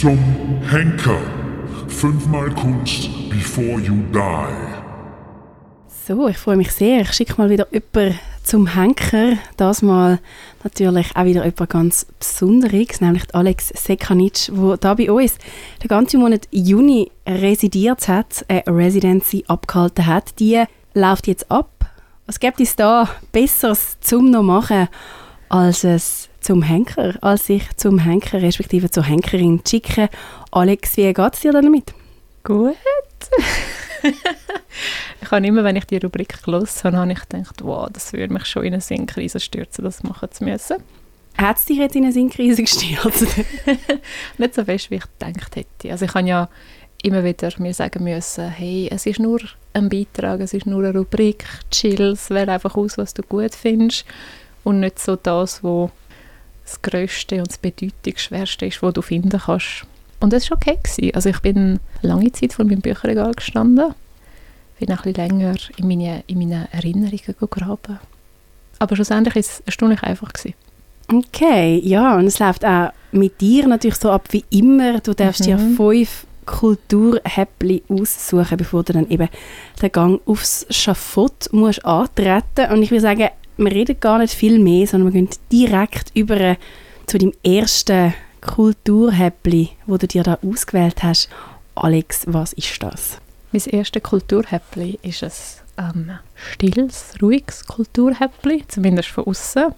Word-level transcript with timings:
zum 0.00 0.16
Henker. 0.70 1.20
Fünfmal 1.88 2.48
Kunst 2.54 3.10
before 3.28 3.78
you 3.78 3.96
die. 4.10 4.48
So, 6.06 6.26
ich 6.26 6.38
freue 6.38 6.56
mich 6.56 6.72
sehr. 6.72 7.02
Ich 7.02 7.12
schicke 7.12 7.34
mal 7.36 7.50
wieder 7.50 7.66
jemanden 7.70 8.18
zum 8.42 8.68
Henker. 8.68 9.34
Das 9.58 9.82
mal 9.82 10.18
natürlich 10.64 11.14
auch 11.14 11.24
wieder 11.26 11.44
jemand 11.44 11.68
ganz 11.68 12.06
Besonderes, 12.18 13.02
nämlich 13.02 13.24
Alex 13.34 13.68
Sekanic, 13.68 14.48
der 14.48 14.78
da 14.78 14.94
bei 14.94 15.12
uns 15.12 15.36
den 15.82 15.88
ganzen 15.88 16.20
Monat 16.20 16.48
Juni 16.50 17.10
residiert 17.28 18.08
hat, 18.08 18.46
eine 18.48 18.62
Residency 18.66 19.44
abgehalten 19.48 20.06
hat. 20.06 20.38
Die 20.38 20.64
läuft 20.94 21.26
jetzt 21.26 21.50
ab. 21.50 21.68
Was 22.24 22.40
gibt 22.40 22.58
es 22.58 22.74
da 22.74 23.06
Besseres 23.32 23.98
zum 24.00 24.30
noch 24.30 24.42
machen, 24.42 24.88
als 25.50 25.84
es 25.84 26.29
zum 26.40 26.62
Henker, 26.62 27.14
als 27.20 27.46
sich 27.46 27.64
zum 27.76 27.98
Henker 27.98 28.42
respektive 28.42 28.90
zur 28.90 29.04
Henkerin 29.04 29.64
zu 29.64 29.76
schicken? 29.76 30.08
Alex, 30.50 30.96
wie 30.96 31.12
geht 31.12 31.34
es 31.34 31.40
dir 31.40 31.52
damit? 31.52 31.92
Gut. 32.42 32.76
ich 35.22 35.30
habe 35.30 35.46
immer, 35.46 35.64
wenn 35.64 35.76
ich 35.76 35.84
die 35.84 35.98
Rubrik 35.98 36.42
gelesen 36.42 36.84
habe, 36.84 36.96
habe 36.96 37.12
ich 37.12 37.28
gedacht, 37.28 37.62
wow, 37.62 37.88
das 37.92 38.12
würde 38.12 38.32
mich 38.32 38.46
schon 38.46 38.64
in 38.64 38.72
eine 38.72 38.80
Sinnkrise 38.80 39.40
stürzen, 39.40 39.84
das 39.84 40.02
machen 40.02 40.30
zu 40.30 40.44
müssen. 40.44 40.76
Hat 41.36 41.56
es 41.56 41.64
dich 41.64 41.78
jetzt 41.78 41.96
in 41.96 42.04
eine 42.04 42.12
Sinnkrise 42.12 42.62
gestürzt? 42.62 43.26
Nicht 44.38 44.54
so 44.54 44.64
fest, 44.64 44.90
wie 44.90 44.96
ich 44.96 45.04
gedacht 45.18 45.56
hätte. 45.56 45.90
Also 45.90 46.04
ich 46.04 46.14
habe 46.14 46.28
ja 46.28 46.48
immer 47.02 47.24
wieder 47.24 47.50
mir 47.58 47.74
sagen 47.74 48.04
müssen, 48.04 48.48
hey, 48.48 48.88
es 48.90 49.06
ist 49.06 49.20
nur 49.20 49.40
ein 49.72 49.88
Beitrag, 49.88 50.40
es 50.40 50.52
ist 50.52 50.66
nur 50.66 50.84
eine 50.84 50.98
Rubrik, 50.98 51.44
chill, 51.70 52.12
es 52.12 52.30
wähle 52.30 52.52
einfach 52.52 52.76
aus, 52.76 52.98
was 52.98 53.14
du 53.14 53.22
gut 53.22 53.54
findest 53.54 54.04
und 54.64 54.80
nicht 54.80 54.98
so 54.98 55.16
das, 55.16 55.62
was 55.64 55.90
das 56.70 56.82
Größte 56.82 57.38
und 57.38 57.48
das 57.48 57.58
Bedeutungsschwerste 57.58 58.66
ist, 58.66 58.82
was 58.82 58.94
du 58.94 59.02
finden 59.02 59.38
kannst. 59.38 59.84
Und 60.20 60.32
das 60.32 60.50
war 60.50 60.56
okay. 60.58 60.78
Gewesen. 60.82 61.14
Also 61.14 61.30
ich 61.30 61.40
bin 61.40 61.80
lange 62.02 62.30
Zeit 62.32 62.52
vor 62.52 62.64
meinem 62.64 62.80
Bücherregal 62.80 63.32
gestanden, 63.34 63.94
bin 64.78 64.90
ein 64.90 64.96
bisschen 64.96 65.14
länger 65.14 65.54
in 65.76 65.88
meine, 65.88 66.24
in 66.26 66.38
meine 66.38 66.68
Erinnerungen 66.72 67.36
gegraben. 67.38 67.98
Aber 68.78 68.96
schlussendlich 68.96 69.34
war 69.34 69.40
es 69.40 69.62
erstaunlich 69.66 70.02
einfach. 70.02 70.32
Gewesen. 70.32 70.54
Okay, 71.12 71.80
ja, 71.84 72.16
und 72.16 72.26
es 72.26 72.38
läuft 72.38 72.64
auch 72.64 72.92
mit 73.10 73.40
dir 73.40 73.66
natürlich 73.66 73.96
so 73.96 74.10
ab 74.10 74.28
wie 74.30 74.44
immer. 74.50 75.00
Du 75.00 75.12
darfst 75.12 75.40
mhm. 75.40 75.44
dir 75.44 75.58
fünf 75.58 76.26
Kulturhäppli 76.46 77.82
aussuchen, 77.88 78.56
bevor 78.56 78.82
du 78.82 78.92
dann 78.92 79.08
eben 79.08 79.28
den 79.80 79.92
Gang 79.92 80.20
aufs 80.26 80.66
Schafott 80.70 81.52
musst 81.52 81.84
antreten. 81.84 82.72
Und 82.72 82.82
ich 82.82 82.90
würde 82.90 83.02
sagen, 83.02 83.28
wir 83.64 83.72
reden 83.72 84.00
gar 84.00 84.18
nicht 84.18 84.34
viel 84.34 84.58
mehr, 84.58 84.86
sondern 84.86 85.12
wir 85.12 85.20
gehen 85.20 85.30
direkt 85.52 86.10
über 86.14 86.56
zu 87.06 87.18
deinem 87.18 87.32
ersten 87.44 88.14
Kulturhäppli, 88.40 89.70
wo 89.86 89.98
du 89.98 90.06
dir 90.06 90.22
da 90.22 90.38
ausgewählt 90.42 91.02
hast. 91.02 91.28
Alex, 91.74 92.22
was 92.26 92.52
ist 92.54 92.82
das? 92.82 93.18
Mein 93.52 93.62
erstes 93.64 94.02
Kulturhäppli 94.02 94.98
ist 95.02 95.22
ein 95.22 95.32
ähm, 95.94 96.10
stilles, 96.34 97.14
ruhiges 97.20 97.66
Kulturhäppli, 97.66 98.64
zumindest 98.68 99.10
von 99.10 99.24
außen. 99.24 99.74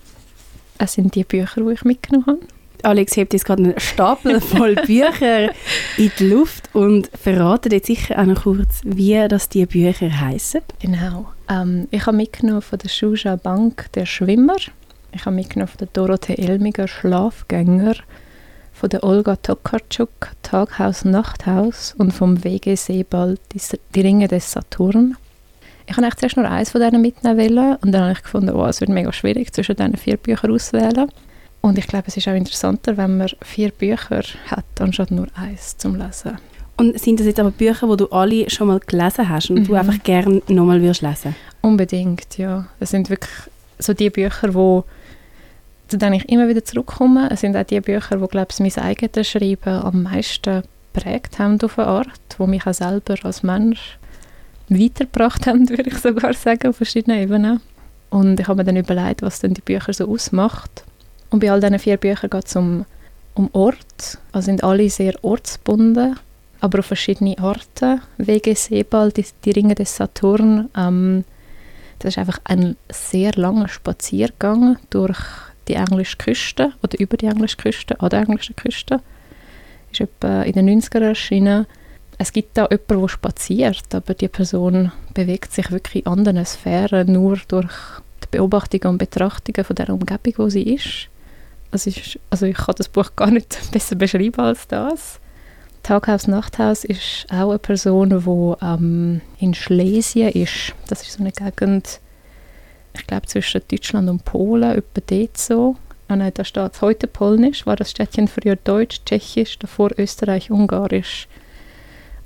Es 0.78 0.92
sind 0.94 1.14
die 1.14 1.25
Bücher, 1.25 1.62
die 1.62 1.72
ich 1.72 1.84
mitgenommen 1.84 2.27
habe. 2.27 2.61
Alex 2.83 3.16
hebt 3.16 3.33
jetzt 3.33 3.44
gerade 3.44 3.62
einen 3.62 3.80
Stapel 3.80 4.41
voll 4.41 4.75
Bücher 4.75 5.50
in 5.97 6.11
die 6.19 6.25
Luft 6.25 6.69
und 6.72 7.11
verratet 7.20 7.72
jetzt 7.72 7.86
sicher 7.86 8.19
auch 8.20 8.27
noch 8.27 8.42
kurz, 8.42 8.80
wie 8.84 9.27
das 9.28 9.48
die 9.48 9.66
Bücher 9.66 10.20
heißen. 10.20 10.62
Genau. 10.80 11.27
Ähm, 11.48 11.88
ich 11.91 12.06
habe 12.06 12.16
mitgenommen 12.16 12.62
von 12.62 12.78
der 12.78 12.88
Shuja 12.88 13.36
Bank 13.36 13.86
«Der 13.94 14.06
Schwimmer». 14.06 14.56
Ich 15.12 15.27
habe 15.27 15.36
mitgenommen 15.36 15.69
von 15.69 15.78
der 15.78 15.88
Dorothee 15.92 16.36
Elmiger 16.36 16.88
«Schlafgänger» 16.88 17.94
von 18.72 18.88
der 18.88 19.05
Olga 19.05 19.36
Tokarczuk 19.36 20.33
Taghaus 20.42 21.05
Nachthaus 21.05 21.94
und 21.98 22.12
vom 22.12 22.42
WG 22.42 22.75
Sebald 22.75 23.41
Die 23.94 24.00
Ringe 24.00 24.28
des 24.28 24.50
Saturn. 24.50 25.16
Ich 25.87 25.97
habe 25.97 26.16
zuerst 26.16 26.37
nur 26.37 26.49
eins 26.49 26.70
von 26.70 26.81
denen 26.81 27.03
mitnehmen 27.03 27.76
und 27.82 27.93
dann 27.93 28.03
habe 28.03 28.12
ich 28.12 28.22
gefunden, 28.22 28.50
oh, 28.50 28.66
es 28.66 28.81
wird 28.81 28.91
mega 28.91 29.12
schwierig, 29.12 29.53
zwischen 29.53 29.76
diesen 29.76 29.97
vier 29.97 30.16
Büchern 30.16 30.53
auszuwählen. 30.53 31.10
Und 31.62 31.78
ich 31.78 31.87
glaube, 31.87 32.09
es 32.09 32.17
ist 32.17 32.28
auch 32.28 32.34
interessanter, 32.34 32.97
wenn 32.97 33.17
man 33.17 33.31
vier 33.41 33.71
Bücher 33.71 34.23
hat, 34.47 34.65
anstatt 34.78 35.11
nur 35.11 35.28
eins 35.34 35.78
zum 35.78 35.95
Lesen. 35.95 36.39
Und 36.77 36.99
sind 36.99 37.21
das 37.21 37.27
jetzt 37.27 37.41
aber 37.41 37.53
Bücher, 37.53 37.89
die 37.89 37.97
du 37.97 38.06
alle 38.09 38.50
schon 38.50 38.69
mal 38.69 38.81
gelesen 38.81 39.28
hast 39.28 39.50
und 39.50 39.61
mhm. 39.61 39.67
du 39.67 39.75
einfach 39.75 40.03
gerne 40.03 40.43
nochmal 40.49 40.78
lesen 40.78 41.03
würdest 41.03 41.27
Unbedingt, 41.61 42.39
ja. 42.39 42.67
Es 42.81 42.91
sind 42.91 43.09
wirklich 43.09 43.33
so 43.78 43.95
die 43.95 44.11
Bücher, 44.11 44.49
die 44.49 44.83
zu 45.93 45.99
denen 45.99 46.15
ich 46.15 46.28
immer 46.31 46.49
wieder 46.49 46.65
zurückkomme. 46.65 47.28
Es 47.31 47.43
sind 47.43 47.55
auch 47.55 47.65
die 47.65 47.81
Bücher, 47.81 48.17
die, 48.17 48.27
glaube 48.27 48.49
ich, 48.50 48.61
mein 48.61 48.84
eigenes 48.84 49.29
Schreiben 49.29 49.83
am 49.83 50.03
meisten 50.05 50.62
prägt 50.94 51.39
haben 51.39 51.61
auf 51.61 51.79
eine 51.79 51.89
Art, 51.89 52.37
die 52.39 52.47
mich 52.47 52.67
auch 52.67 52.73
selber 52.73 53.15
als 53.23 53.43
Mensch 53.43 53.99
weitergebracht 54.71 55.47
haben, 55.47 55.69
würde 55.69 55.91
ich 55.91 55.99
sogar 55.99 56.33
sagen, 56.33 56.69
auf 56.69 56.77
verschiedenen 56.77 57.21
Ebenen. 57.21 57.61
Und 58.09 58.41
ich 58.41 58.49
habe 58.49 58.59
mir 58.59 58.65
dann 58.65 58.77
überlegt, 58.77 59.23
was 59.23 59.41
denn 59.41 59.55
die 59.55 59.61
Bücher 59.61 59.93
so 59.93 60.09
ausmacht. 60.09 60.84
Und 61.32 61.41
bei 61.41 61.50
all 61.50 61.60
diesen 61.60 61.78
vier 61.78 61.97
Büchern 61.97 62.31
geht 62.31 62.47
es 62.47 62.56
um, 62.56 62.84
um 63.34 63.48
Ort. 63.54 64.19
Also 64.32 64.47
sind 64.47 64.62
alle 64.62 64.88
sehr 64.91 65.15
ortsbunden, 65.22 66.19
aber 66.60 66.81
auf 66.81 66.87
verschiedene 66.87 67.38
Arten. 67.38 68.03
WG 68.19 68.54
Sebald, 68.54 69.16
die, 69.16 69.25
die 69.44 69.50
Ringe 69.50 69.75
des 69.75 69.97
Saturn. 69.97 70.69
Ähm, 70.76 71.25
das 71.98 72.10
ist 72.10 72.19
einfach 72.19 72.38
ein 72.44 72.76
sehr 72.91 73.32
langer 73.34 73.69
Spaziergang 73.69 74.76
durch 74.91 75.19
die 75.69 75.75
englische 75.75 76.19
Küste 76.19 76.72
oder 76.82 77.00
über 77.00 77.16
die 77.16 77.26
englische 77.26 77.56
Küste, 77.56 77.99
an 78.00 78.10
der 78.10 78.20
englischen 78.20 78.56
Küste. 78.56 79.00
Ist 79.91 80.00
etwa 80.03 80.43
in 80.43 80.53
den 80.53 80.81
90er 80.81 81.00
erschienen. 81.00 81.66
Es 82.19 82.32
gibt 82.32 82.59
da 82.59 82.69
jemanden, 82.70 83.00
der 83.00 83.09
spaziert, 83.09 83.94
aber 83.94 84.12
die 84.12 84.28
Person 84.28 84.93
bewegt 85.14 85.53
sich 85.53 85.70
wirklich 85.70 86.04
in 86.04 86.12
anderen 86.12 86.44
Sphären, 86.44 87.10
nur 87.10 87.38
durch 87.49 87.72
die 88.22 88.28
Beobachtungen 88.32 88.94
und 88.94 88.99
Betrachtungen 88.99 89.64
von 89.64 89.76
der 89.76 89.88
Umgebung, 89.88 90.34
wo 90.37 90.49
sie 90.50 90.62
ist. 90.62 91.09
Also, 91.72 91.91
ist, 91.91 92.19
also 92.31 92.47
ich 92.47 92.56
kann 92.56 92.75
das 92.78 92.88
Buch 92.88 93.16
gar 93.16 93.31
nicht 93.31 93.59
besser 93.72 93.97
beschreiben 93.97 94.41
als 94.41 94.69
das. 94.69 95.19
Taghaus 95.83 96.28
Nachthaus 96.28 96.84
ist 96.84 97.27
auch 97.28 97.50
eine 97.50 97.59
Person, 97.59 98.10
die 98.10 98.65
ähm, 98.65 99.21
in 99.38 99.53
Schlesien 99.53 100.28
ist. 100.28 100.75
Das 100.87 101.03
ist 101.03 101.15
so 101.15 101.21
eine 101.21 101.32
Gegend, 101.32 102.00
ich 102.94 103.06
glaube 103.06 103.27
zwischen 103.27 103.62
Deutschland 103.69 104.09
und 104.09 104.25
Polen, 104.25 104.78
etwa 104.78 105.00
dort 105.05 105.37
so. 105.37 105.77
Ah 106.06 106.15
nein, 106.16 106.31
da 106.34 106.44
steht 106.44 106.81
heute 106.82 107.06
Polnisch, 107.09 107.66
war 107.66 107.75
das 107.75 107.91
Städtchen 107.91 108.28
früher 108.28 108.56
Deutsch, 108.56 109.00
Tschechisch, 109.05 109.59
davor 109.59 109.91
Österreich, 109.97 110.50
Ungarisch. 110.50 111.27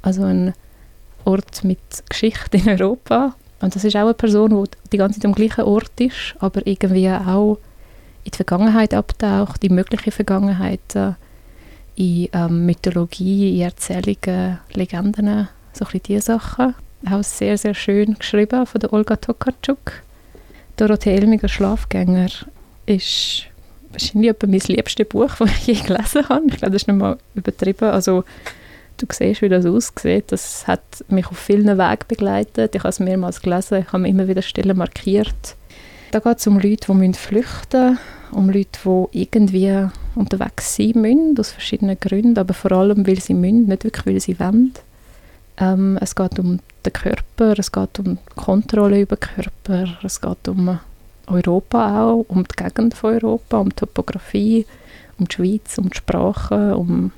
Also 0.03 0.25
ein 0.25 0.53
Ort 1.25 1.65
mit 1.65 1.79
Geschichte 2.09 2.59
in 2.59 2.69
Europa. 2.69 3.37
Und 3.61 3.75
das 3.75 3.85
ist 3.85 3.97
auch 3.97 4.01
eine 4.01 4.15
Person, 4.15 4.65
die 4.65 4.91
die 4.93 4.97
ganze 4.99 5.19
Zeit 5.19 5.27
am 5.27 5.35
gleichen 5.35 5.65
Ort 5.65 5.99
ist, 5.99 6.35
aber 6.41 6.67
irgendwie 6.67 7.09
auch 7.09 7.59
in 8.27 8.33
die 8.33 8.37
Vergangenheit 8.37 8.93
abtaucht, 8.93 9.63
die 9.63 9.69
mögliche 9.69 10.11
Vergangenheit, 10.11 10.95
äh, 10.95 11.13
in 11.95 12.29
ähm, 12.33 12.67
Mythologie, 12.67 13.57
in 13.57 13.63
Erzählungen, 13.63 14.59
Legenden, 14.73 15.49
so 15.73 15.85
ein 15.85 15.91
bisschen 15.93 16.03
diese 16.07 16.21
Sachen. 16.23 16.75
Auch 17.11 17.23
sehr, 17.23 17.57
sehr 17.57 17.75
schön 17.75 18.15
geschrieben 18.19 18.67
von 18.67 18.81
der 18.81 18.93
Olga 18.93 19.17
Tokarczuk. 19.17 20.03
Dorothee 20.77 21.15
Elmiger 21.15 21.49
Schlafgänger 21.49 22.29
ist 22.85 23.47
wahrscheinlich 23.93 24.31
etwa 24.31 24.47
mein 24.47 24.61
liebstes 24.61 25.09
Buch, 25.09 25.35
das 25.39 25.51
ich 25.51 25.67
je 25.67 25.75
gelesen 25.75 26.29
habe. 26.29 26.47
Ich 26.49 26.57
glaube, 26.57 26.73
das 26.73 26.83
ist 26.83 26.89
nicht 26.89 26.99
mal 26.99 27.17
übertrieben. 27.35 27.91
Also, 27.91 28.25
du 28.99 29.07
siehst, 29.11 29.41
wie 29.41 29.49
das 29.49 29.65
aussieht. 29.65 30.33
Das 30.33 30.67
hat 30.67 30.83
mich 31.09 31.29
auf 31.29 31.39
vielen 31.39 31.79
Wegen 31.79 32.05
begleitet. 32.09 32.75
Ich 32.75 32.81
habe 32.81 32.89
es 32.89 32.99
mehrmals 32.99 33.41
gelesen. 33.41 33.83
Ich 33.83 33.87
habe 33.93 34.01
mir 34.01 34.09
immer 34.09 34.27
wieder 34.27 34.43
Stellen 34.43 34.77
markiert. 34.77 35.57
Da 36.11 36.19
geht 36.19 36.39
es 36.39 36.47
um 36.47 36.59
Leute, 36.59 36.93
die 36.93 37.13
flüchten 37.15 37.91
müssen, 37.91 37.99
um 38.33 38.51
Leute, 38.51 38.79
die 38.85 39.21
irgendwie 39.23 39.89
unterwegs 40.15 40.77
sein 40.77 40.93
müssen, 40.95 41.37
aus 41.39 41.51
verschiedenen 41.51 41.99
Gründen, 41.99 42.39
aber 42.39 42.55
vor 42.55 42.73
allem, 42.73 43.07
weil 43.07 43.21
sie 43.21 43.35
müssen, 43.35 43.67
nicht 43.67 43.85
wirklich, 43.85 44.07
weil 44.07 44.21
sie 44.21 44.39
wollen. 44.41 44.73
Ähm, 45.59 45.99
es 46.01 46.15
geht 46.15 46.39
um 46.39 46.61
den 46.85 46.93
Körper, 46.93 47.59
es 47.59 47.73
geht 47.73 47.99
um 47.99 48.19
Kontrolle 48.35 49.01
über 49.01 49.17
den 49.17 49.21
Körper, 49.21 49.99
es 50.03 50.21
geht 50.21 50.49
um 50.49 50.79
Europa 51.27 52.05
auch, 52.05 52.25
um 52.29 52.45
die 52.45 52.63
Gegend 52.63 52.95
von 52.95 53.15
Europa, 53.15 53.59
um 53.59 53.71
die 53.71 53.77
Topografie, 53.77 54.67
um 55.19 55.27
die 55.27 55.35
Schweiz, 55.35 55.79
um 55.79 55.89
die 55.89 55.97
Sprache, 55.97 56.77
um 56.77 57.13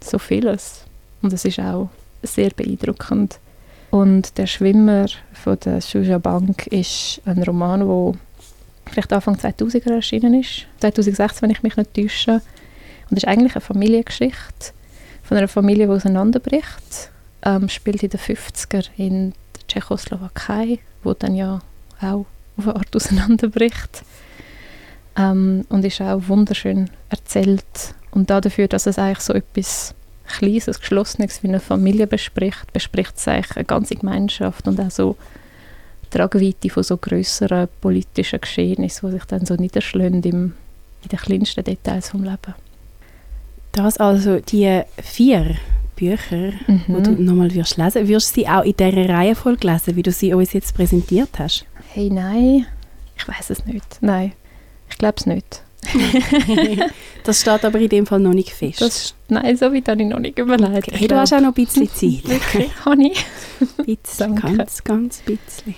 so 0.00 0.18
vieles. 0.18 0.84
Und 1.22 1.32
es 1.32 1.44
ist 1.44 1.60
auch 1.60 1.90
sehr 2.22 2.50
beeindruckend. 2.50 3.38
Und 3.90 4.36
«Der 4.36 4.46
Schwimmer» 4.46 5.06
von 5.32 5.58
der 5.64 5.80
Shuja 5.80 6.18
Bank 6.18 6.66
ist 6.66 7.22
ein 7.24 7.42
Roman, 7.42 7.80
der 7.80 8.20
vielleicht 8.88 9.12
Anfang 9.12 9.36
2000er 9.36 9.92
erschienen 9.92 10.40
ist. 10.40 10.66
2016, 10.80 11.42
wenn 11.42 11.50
ich 11.50 11.62
mich 11.62 11.76
nicht 11.76 11.94
täusche. 11.94 12.42
Und 13.10 13.16
es 13.16 13.24
ist 13.24 13.28
eigentlich 13.28 13.54
eine 13.54 13.60
Familiengeschichte 13.60 14.72
von 15.22 15.36
einer 15.36 15.48
Familie, 15.48 15.86
die 15.86 15.92
auseinanderbricht 15.92 17.10
ähm, 17.42 17.68
spielt 17.68 18.02
in 18.02 18.10
den 18.10 18.20
50er 18.20 18.88
in 18.96 19.30
der 19.30 19.66
Tschechoslowakei, 19.68 20.78
wo 21.02 21.14
dann 21.14 21.34
ja 21.34 21.60
auch 22.00 22.26
auf 22.56 22.66
eine 22.66 22.76
Art 22.76 22.94
auseinanderbricht. 22.94 24.02
Ähm, 25.16 25.64
und 25.68 25.84
ist 25.84 26.00
auch 26.00 26.28
wunderschön 26.28 26.90
erzählt. 27.08 27.94
Und 28.10 28.30
dafür, 28.30 28.68
dass 28.68 28.86
es 28.86 28.98
eigentlich 28.98 29.20
so 29.20 29.32
etwas 29.32 29.94
Kleines, 30.26 30.80
Geschlossenes 30.80 31.42
wie 31.42 31.48
eine 31.48 31.60
Familie 31.60 32.06
bespricht, 32.06 32.72
bespricht 32.72 33.16
es 33.16 33.26
eigentlich 33.26 33.56
eine 33.56 33.64
ganze 33.64 33.96
Gemeinschaft 33.96 34.68
und 34.68 34.78
auch 34.78 34.90
so 34.90 35.16
Tragweite 36.10 36.70
von 36.70 36.82
so 36.82 36.96
grösseren 36.96 37.68
politischen 37.80 38.40
Geschehnissen, 38.40 39.08
die 39.10 39.16
sich 39.16 39.24
dann 39.24 39.44
so 39.46 39.54
niederschlagen 39.54 40.22
im, 40.22 40.54
in 41.02 41.08
den 41.10 41.18
kleinsten 41.18 41.64
Details 41.64 42.10
vom 42.10 42.24
Leben. 42.24 42.54
Das 43.72 43.98
also 43.98 44.40
die 44.40 44.82
vier 45.02 45.56
Bücher, 45.96 46.52
Mhm. 46.66 46.82
die 46.88 47.02
du 47.02 47.10
nochmal 47.22 47.52
wirst 47.54 47.76
lesen, 47.76 48.08
wirst 48.08 48.30
du 48.36 48.40
sie 48.40 48.48
auch 48.48 48.62
in 48.64 48.74
dieser 48.76 49.08
Reihenfolge 49.08 49.66
lesen, 49.70 49.96
wie 49.96 50.02
du 50.02 50.12
sie 50.12 50.32
uns 50.32 50.52
jetzt 50.52 50.74
präsentiert 50.74 51.30
hast? 51.38 51.64
Hey, 51.92 52.08
nein, 52.10 52.66
ich 53.16 53.26
weiß 53.28 53.50
es 53.50 53.64
nicht. 53.66 53.98
Nein, 54.00 54.32
ich 54.90 54.98
glaube 54.98 55.14
es 55.18 55.26
nicht. 55.26 55.62
Das 57.24 57.42
steht 57.42 57.62
aber 57.64 57.78
in 57.78 57.88
dem 57.90 58.06
Fall 58.06 58.20
noch 58.20 58.32
nicht 58.32 58.50
fest. 58.50 58.80
Das, 58.80 59.14
nein, 59.28 59.54
so 59.56 59.72
weit 59.74 59.86
habe 59.88 60.00
ich 60.02 60.08
noch 60.08 60.18
nicht 60.18 60.38
überlegt. 60.38 60.90
hey, 60.92 61.06
du 61.08 61.16
hast 61.16 61.32
auch 61.34 61.40
noch 61.40 61.48
ein 61.48 61.52
bisschen 61.54 61.88
Zeit. 61.94 62.26
Wirklich, 62.26 62.70
habe 62.86 63.02
ich. 63.06 63.24
Bisschen, 63.84 63.96
Danke. 64.36 64.56
ganz, 64.56 64.82
ganz 64.82 65.18
bisschen. 65.20 65.74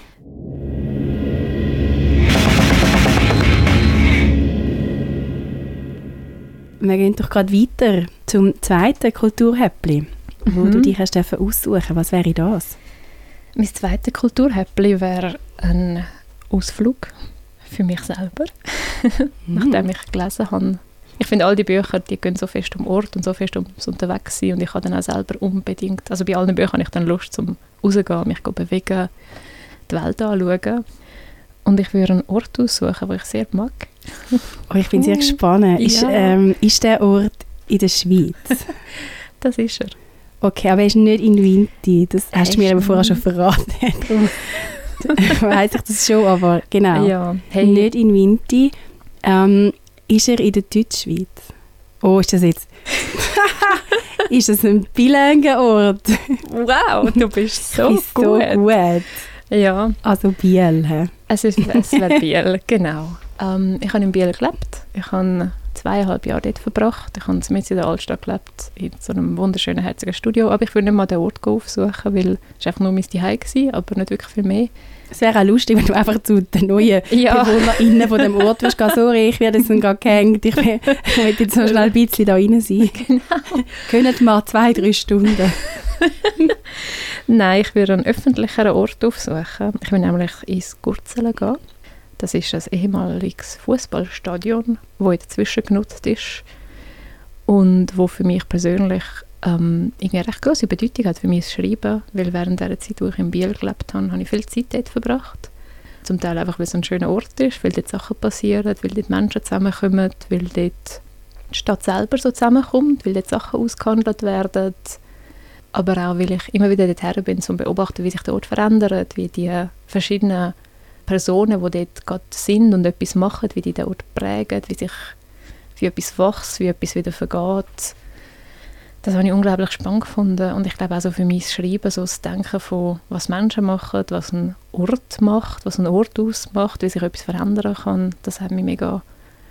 Wir 6.83 6.97
gehen 6.97 7.15
doch 7.15 7.29
gerade 7.29 7.53
weiter 7.53 8.07
zum 8.27 8.55
zweiten 8.63 9.13
Kulturhäppli, 9.13 10.07
wo 10.47 10.61
Mhm. 10.63 10.71
du 10.73 10.81
dich 10.81 10.99
hast 10.99 11.17
aussuchen. 11.17 11.97
Was 11.97 12.13
wäre 12.13 12.33
das? 12.33 12.77
Mein 13.55 13.67
zweites 13.67 14.15
Kulturhäppli 14.15 15.01
wäre 15.01 15.39
ein 15.59 16.05
Ausflug 16.51 17.09
für 17.69 17.85
mich 17.85 18.01
selber, 18.01 18.45
nachdem 19.47 19.91
ich 19.91 19.99
gelesen 20.11 20.51
habe. 20.51 20.79
Ich 21.19 21.27
finde, 21.27 21.45
all 21.45 21.55
die 21.55 21.65
Bücher, 21.65 22.01
die 22.01 22.17
gehen 22.17 22.37
so 22.37 22.47
fest 22.47 22.75
um 22.77 22.87
Ort 22.87 23.15
und 23.15 23.25
so 23.25 23.35
fest 23.35 23.55
ums 23.57 23.87
Unterwegssein 23.87 24.55
und 24.55 24.63
ich 24.63 24.73
habe 24.73 24.89
dann 24.89 24.99
auch 24.99 25.03
selber 25.03 25.35
unbedingt, 25.43 26.11
also 26.11 26.25
bei 26.25 26.35
allen 26.35 26.55
Büchern 26.55 26.73
habe 26.75 26.83
ich 26.83 26.89
dann 26.89 27.07
Lust 27.07 27.35
zum 27.35 27.57
rausgehen, 27.85 28.27
mich 28.27 28.43
go 28.43 28.53
bewegen, 28.53 29.09
die 29.91 29.97
Welt 29.97 30.23
anschauen. 30.23 30.85
Und 31.65 31.79
ich 31.81 31.93
würde 31.93 32.15
einen 32.15 32.25
Ort 32.27 32.59
aussuchen, 32.59 33.09
den 33.09 33.17
ich 33.17 33.25
sehr 33.25 33.47
mag. 33.53 33.73
Oh, 34.73 34.77
ich 34.77 34.89
bin 34.89 35.03
sehr 35.03 35.15
Uh, 35.15 35.19
gespannt. 35.19 35.81
Ist, 35.81 36.03
ja. 36.03 36.11
ähm, 36.11 36.55
ist 36.61 36.83
der 36.83 37.01
Ort 37.03 37.33
in 37.69 37.79
der 37.79 37.89
Schweiz? 37.89 38.35
Das 39.43 39.57
ist 39.57 39.81
er. 39.81 39.89
Okay, 40.43 40.69
aber 40.69 40.83
er 40.83 40.89
ist 40.89 40.97
nicht 40.97 41.25
in 41.25 41.43
Winti. 41.43 42.07
Das 42.11 42.27
Er 42.31 42.41
hast 42.41 42.55
du 42.55 42.59
mir 42.59 42.71
eben 42.71 42.83
vorher 42.83 43.05
schon 43.05 43.17
verraten. 43.17 43.65
Weiss 45.41 45.75
ich 45.75 45.81
das 45.81 46.07
schon, 46.07 46.27
aber 46.27 46.63
genau. 46.69 47.07
Ja, 47.07 47.37
hey, 47.49 47.65
Nicht 47.65 47.95
in 47.95 48.13
Winti. 48.13 48.71
Ähm, 49.23 49.73
ist 50.09 50.29
er 50.29 50.39
in 50.41 50.53
der 50.53 50.63
Deutschschweiz? 50.63 51.29
Oh, 52.03 52.21
ist 52.21 52.35
das 52.35 52.43
jetzt... 52.43 52.69
ist 54.29 54.49
das 54.51 54.63
ein 54.65 54.87
bilinguer 54.95 55.59
Ort? 55.59 56.07
wow, 56.51 57.11
du 57.15 57.29
bist 57.29 57.75
so 57.75 57.89
Ist 57.95 58.13
gut. 58.13 58.25
so 58.25 58.59
gut. 58.59 59.03
Ja, 59.51 59.91
Also 60.03 60.31
Biel, 60.31 60.87
hä? 60.87 61.09
Es 61.29 61.45
ist 61.45 61.59
es 61.59 61.93
wäre 61.93 62.21
Biel, 62.21 62.61
genau. 62.67 63.09
Ähm, 63.41 63.79
ich 63.81 63.93
habe 63.93 64.05
in 64.05 64.13
Biel 64.13 64.33
gelebt. 64.33 64.83
Ich 64.95 65.11
habe 65.13 65.51
zweieinhalb 65.75 66.27
Jahre 66.27 66.43
dort 66.43 66.59
verbracht. 66.59 67.13
Ich 67.17 67.27
habe 67.27 67.41
mit 67.51 67.71
in 67.71 67.77
der 67.77 67.87
Altstadt 67.87 68.23
gelebt, 68.23 68.71
in 68.75 68.91
so 69.01 69.13
einem 69.13 69.37
wunderschönen, 69.37 69.83
herzigen 69.83 70.13
Studio. 70.13 70.51
Aber 70.51 70.63
ich 70.63 70.75
würde 70.75 70.87
nicht 70.87 70.95
mal 70.95 71.07
den 71.07 71.19
Ort 71.19 71.45
aufsuchen, 71.47 72.15
weil 72.15 72.39
es 72.59 72.67
einfach 72.67 72.81
nur 72.81 72.93
mein 72.93 73.03
Zuhause 73.03 73.67
war, 73.67 73.75
aber 73.75 73.97
nicht 73.97 74.11
wirklich 74.11 74.31
viel 74.33 74.43
mehr. 74.45 74.69
Es 75.11 75.21
wäre 75.21 75.41
auch 75.41 75.45
lustig, 75.45 75.77
wenn 75.77 75.87
du 75.87 75.95
einfach 75.95 76.23
zu 76.23 76.41
den 76.43 76.67
neuen 76.69 77.03
Ja. 77.11 77.43
BewohnerInnen 77.43 78.09
von 78.09 78.19
dem 78.21 78.37
Ort 78.37 78.63
wirst 78.63 78.79
gehen, 78.79 78.91
sorry, 78.95 79.29
ich 79.31 79.41
werde 79.41 79.59
jetzt 79.59 79.69
gerade 79.69 79.99
gehängt, 79.99 80.45
ich 80.45 80.57
will 80.57 80.79
jetzt 81.39 81.55
so 81.55 81.67
schnell 81.67 81.77
ein 81.79 81.93
bisschen 81.93 82.27
da 82.27 82.35
rein 82.35 82.61
sein. 82.61 82.91
Genau. 83.07 83.65
Können 83.91 84.15
mal 84.21 84.45
zwei, 84.45 84.73
drei 84.73 84.93
Stunden. 84.93 85.53
Nein, 87.33 87.61
ich 87.61 87.77
würde 87.77 87.93
einen 87.93 88.07
öffentlicheren 88.07 88.73
Ort 88.73 89.05
aufsuchen. 89.05 89.73
Ich 89.81 89.93
will 89.93 90.01
nämlich 90.01 90.33
ins 90.47 90.83
Gurzelen 90.83 91.33
gehen. 91.33 91.59
Das 92.19 92.35
ist 92.35 92.53
ein 92.53 92.63
ehemaliges 92.73 93.55
Fußballstadion, 93.55 94.79
wo 94.99 95.13
inzwischen 95.13 95.63
genutzt 95.63 96.09
ist 96.09 96.43
und 97.47 97.97
wo 97.97 98.09
für 98.09 98.25
mich 98.25 98.49
persönlich 98.49 99.05
ähm, 99.47 99.93
eine 100.03 100.27
recht 100.27 100.43
große 100.43 100.67
Bedeutung 100.67 101.05
hat 101.05 101.21
für 101.21 101.29
das 101.29 101.53
Schreiben, 101.53 102.03
weil 102.13 102.33
während 102.33 102.59
der 102.59 102.81
Zeit, 102.81 103.01
wo 103.01 103.07
ich 103.07 103.19
in 103.21 103.31
Biel 103.31 103.55
gelebt 103.55 103.95
habe, 103.95 104.11
habe 104.11 104.23
ich 104.23 104.29
viel 104.29 104.45
Zeit 104.45 104.67
dort 104.73 104.89
verbracht. 104.89 105.51
Zum 106.03 106.19
Teil 106.19 106.37
einfach, 106.37 106.59
weil 106.59 106.67
es 106.67 106.75
ein 106.75 106.83
schöner 106.83 107.11
Ort 107.11 107.39
ist, 107.39 107.63
weil 107.63 107.71
dort 107.71 107.87
Sachen 107.87 108.17
passieren, 108.17 108.75
weil 108.83 108.91
dort 108.91 109.09
Menschen 109.09 109.45
zusammenkommen, 109.45 110.11
weil 110.31 110.41
dort 110.41 111.01
die 111.53 111.55
Stadt 111.55 111.85
selber 111.85 112.19
so 112.19 112.33
zusammenkommt, 112.33 113.07
weil 113.07 113.15
dort 113.15 113.29
Sachen 113.29 113.61
ausgehandelt 113.61 114.25
werden 114.25 114.75
aber 115.73 115.93
auch, 115.93 116.19
weil 116.19 116.33
ich 116.33 116.55
immer 116.55 116.71
wieder 116.71 116.87
dorthin 116.87 117.25
bin, 117.25 117.37
um 117.37 117.43
zu 117.43 117.57
beobachten, 117.57 118.05
wie 118.05 118.11
sich 118.11 118.23
der 118.23 118.35
Ort 118.35 118.47
verändert, 118.47 119.17
wie 119.17 119.29
die 119.29 119.67
verschiedenen 119.87 120.55
Personen, 121.07 121.63
die 121.65 121.71
dort 121.71 122.07
gerade 122.07 122.25
sind 122.31 122.75
und 122.75 122.85
etwas 122.85 123.15
machen, 123.15 123.49
wie 123.55 123.63
die 123.63 123.73
den 123.73 123.87
Ort 123.87 124.05
prägen, 124.15 124.63
wie 124.69 124.75
sich 124.75 124.93
wie 125.81 125.87
etwas 125.87 126.19
wächst, 126.19 126.61
wie 126.61 126.69
etwas 126.69 126.95
wieder 126.95 127.13
vergeht. 127.13 127.95
Das 129.03 129.15
habe 129.15 129.27
ich 129.27 129.33
unglaublich 129.33 129.71
spannend 129.71 130.03
gefunden 130.03 130.53
und 130.53 130.67
ich 130.67 130.77
glaube 130.77 130.95
auch 130.95 131.01
so 131.01 131.11
für 131.11 131.25
mein 131.25 131.41
Schreiben, 131.41 131.91
so 131.91 132.03
das 132.03 132.21
Denken 132.21 132.61
von, 132.61 133.01
was 133.09 133.31
Menschen 133.31 133.65
machen, 133.65 134.05
was 134.11 134.33
ein 134.33 134.57
Ort 134.73 135.23
macht, 135.23 135.65
was 135.65 135.79
ein 135.79 135.87
Ort 135.87 136.21
ausmacht, 136.21 136.83
wie 136.83 136.91
sich 136.91 137.03
etwas 137.03 137.23
verändern 137.23 137.75
kann, 137.75 138.15
das 138.23 138.43
hat 138.43 138.51
mich 138.51 138.65
mega, 138.65 139.03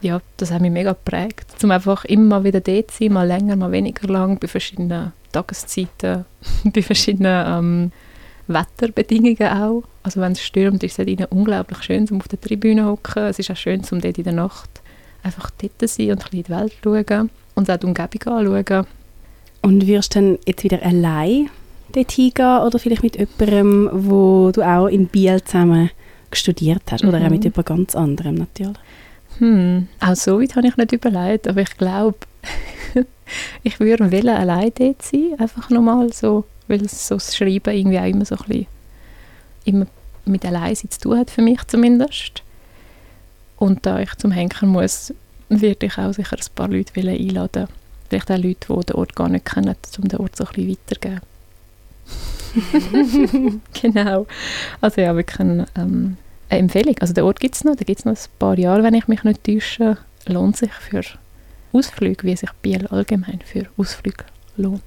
ja, 0.01 0.21
das 0.37 0.51
hat 0.51 0.61
mich 0.61 0.71
mega 0.71 0.91
geprägt. 0.93 1.47
Um 1.63 1.71
einfach 1.71 2.05
immer 2.05 2.43
wieder 2.43 2.61
dort 2.61 2.91
zu 2.91 3.03
sein, 3.03 3.13
mal 3.13 3.27
länger, 3.27 3.55
mal 3.55 3.71
weniger 3.71 4.07
lang, 4.07 4.37
bei 4.39 4.47
verschiedenen 4.47 5.11
Tageszeiten, 5.31 6.25
bei 6.63 6.81
verschiedenen 6.81 7.45
ähm, 7.47 7.91
Wetterbedingungen 8.47 9.47
auch. 9.47 9.83
Also 10.03 10.21
wenn 10.21 10.31
es 10.31 10.41
stürmt, 10.41 10.83
ist 10.83 10.97
es 10.99 11.07
innen 11.07 11.27
unglaublich 11.29 11.83
schön, 11.83 12.07
um 12.09 12.17
auf 12.19 12.27
der 12.27 12.39
Tribüne 12.41 12.85
hocken. 12.85 13.23
Es 13.23 13.39
ist 13.39 13.51
auch 13.51 13.55
schön, 13.57 13.81
um 13.91 14.01
dort 14.01 14.17
in 14.17 14.23
der 14.23 14.33
Nacht 14.33 14.69
einfach 15.23 15.51
dort 15.61 15.73
zu 15.79 15.87
sein 15.87 16.11
und 16.11 16.13
ein 16.13 16.17
bisschen 16.17 16.37
in 16.39 16.43
die 16.43 16.49
Welt 16.49 16.73
zu 16.81 17.05
schauen 17.07 17.29
und 17.55 17.69
auch 17.69 17.77
die 17.77 17.85
Umgebung 17.85 18.33
anschauen. 18.33 18.85
Und 19.61 19.85
wirst 19.87 20.15
du 20.15 20.19
dann 20.19 20.37
jetzt 20.47 20.63
wieder 20.63 20.81
allein 20.83 21.49
dort 21.91 22.11
hingehen 22.11 22.59
oder 22.59 22.79
vielleicht 22.79 23.03
mit 23.03 23.17
jemandem, 23.17 23.89
wo 23.91 24.51
du 24.51 24.61
auch 24.61 24.87
in 24.87 25.07
Biel 25.07 25.43
zusammen 25.43 25.89
studiert 26.31 26.83
hast 26.91 27.03
oder 27.03 27.17
auch 27.17 27.23
Mhm. 27.23 27.31
mit 27.31 27.43
jemand 27.43 27.65
ganz 27.65 27.95
anderem 27.95 28.35
natürlich? 28.35 28.77
Hm, 29.39 29.87
auch 30.01 30.15
so 30.15 30.41
weit 30.41 30.55
habe 30.55 30.67
ich 30.67 30.77
nicht 30.77 30.91
überlegt, 30.91 31.47
aber 31.47 31.61
ich 31.61 31.77
glaube, 31.77 32.17
ich 33.63 33.79
würde 33.79 34.11
wollen 34.11 34.29
allein 34.29 34.71
dort 34.77 35.01
sein, 35.01 35.35
einfach 35.37 35.69
nochmal 35.69 36.11
so, 36.11 36.45
weil 36.67 36.87
so 36.87 37.15
das 37.15 37.35
Schreiben 37.35 37.73
irgendwie 37.73 37.99
auch 37.99 38.05
immer 38.05 38.25
so 38.25 38.35
ein 38.35 38.43
bisschen 38.47 38.67
immer 39.65 39.87
mit 40.25 40.45
Alleinsein 40.45 40.91
zu 40.91 40.99
tun 40.99 41.17
hat, 41.17 41.31
für 41.31 41.41
mich 41.41 41.63
zumindest. 41.67 42.43
Und 43.57 43.85
da 43.85 43.99
ich 43.99 44.13
zum 44.15 44.31
Henker 44.31 44.65
muss, 44.65 45.13
werde 45.49 45.85
ich 45.85 45.97
auch 45.97 46.13
sicher 46.13 46.37
ein 46.37 46.55
paar 46.55 46.67
Leute 46.67 46.93
einladen. 46.99 47.67
Vielleicht 48.09 48.31
auch 48.31 48.37
Leute, 48.37 48.73
die 48.73 48.85
den 48.85 48.95
Ort 48.95 49.15
gar 49.15 49.29
nicht 49.29 49.45
kennen, 49.45 49.75
um 49.97 50.07
den 50.07 50.19
Ort 50.19 50.35
so 50.35 50.45
ein 50.45 50.51
bisschen 50.53 50.69
weiterzugeben. 50.71 51.21
genau. 53.81 54.27
Also 54.81 55.01
ja, 55.01 55.15
wirklich 55.15 55.39
ein, 55.39 55.65
ähm, 55.75 56.17
eine 56.49 56.59
Empfehlung. 56.59 56.95
Also 56.99 57.13
der 57.13 57.25
Ort 57.25 57.39
gibt 57.39 57.55
es 57.55 57.63
noch, 57.63 57.75
der 57.75 57.85
gibt 57.85 57.99
es 57.99 58.05
noch 58.05 58.13
ein 58.13 58.17
paar 58.39 58.57
Jahre, 58.57 58.83
wenn 58.83 58.93
ich 58.93 59.07
mich 59.07 59.23
nicht 59.23 59.43
täusche. 59.43 59.97
Lohnt 60.27 60.57
sich 60.57 60.71
für 60.71 61.01
Ausflüge, 61.71 62.23
wie 62.23 62.35
sich 62.35 62.49
Biel 62.61 62.87
allgemein 62.87 63.39
für 63.45 63.65
Ausflüge 63.77 64.25
lohnt. 64.57 64.81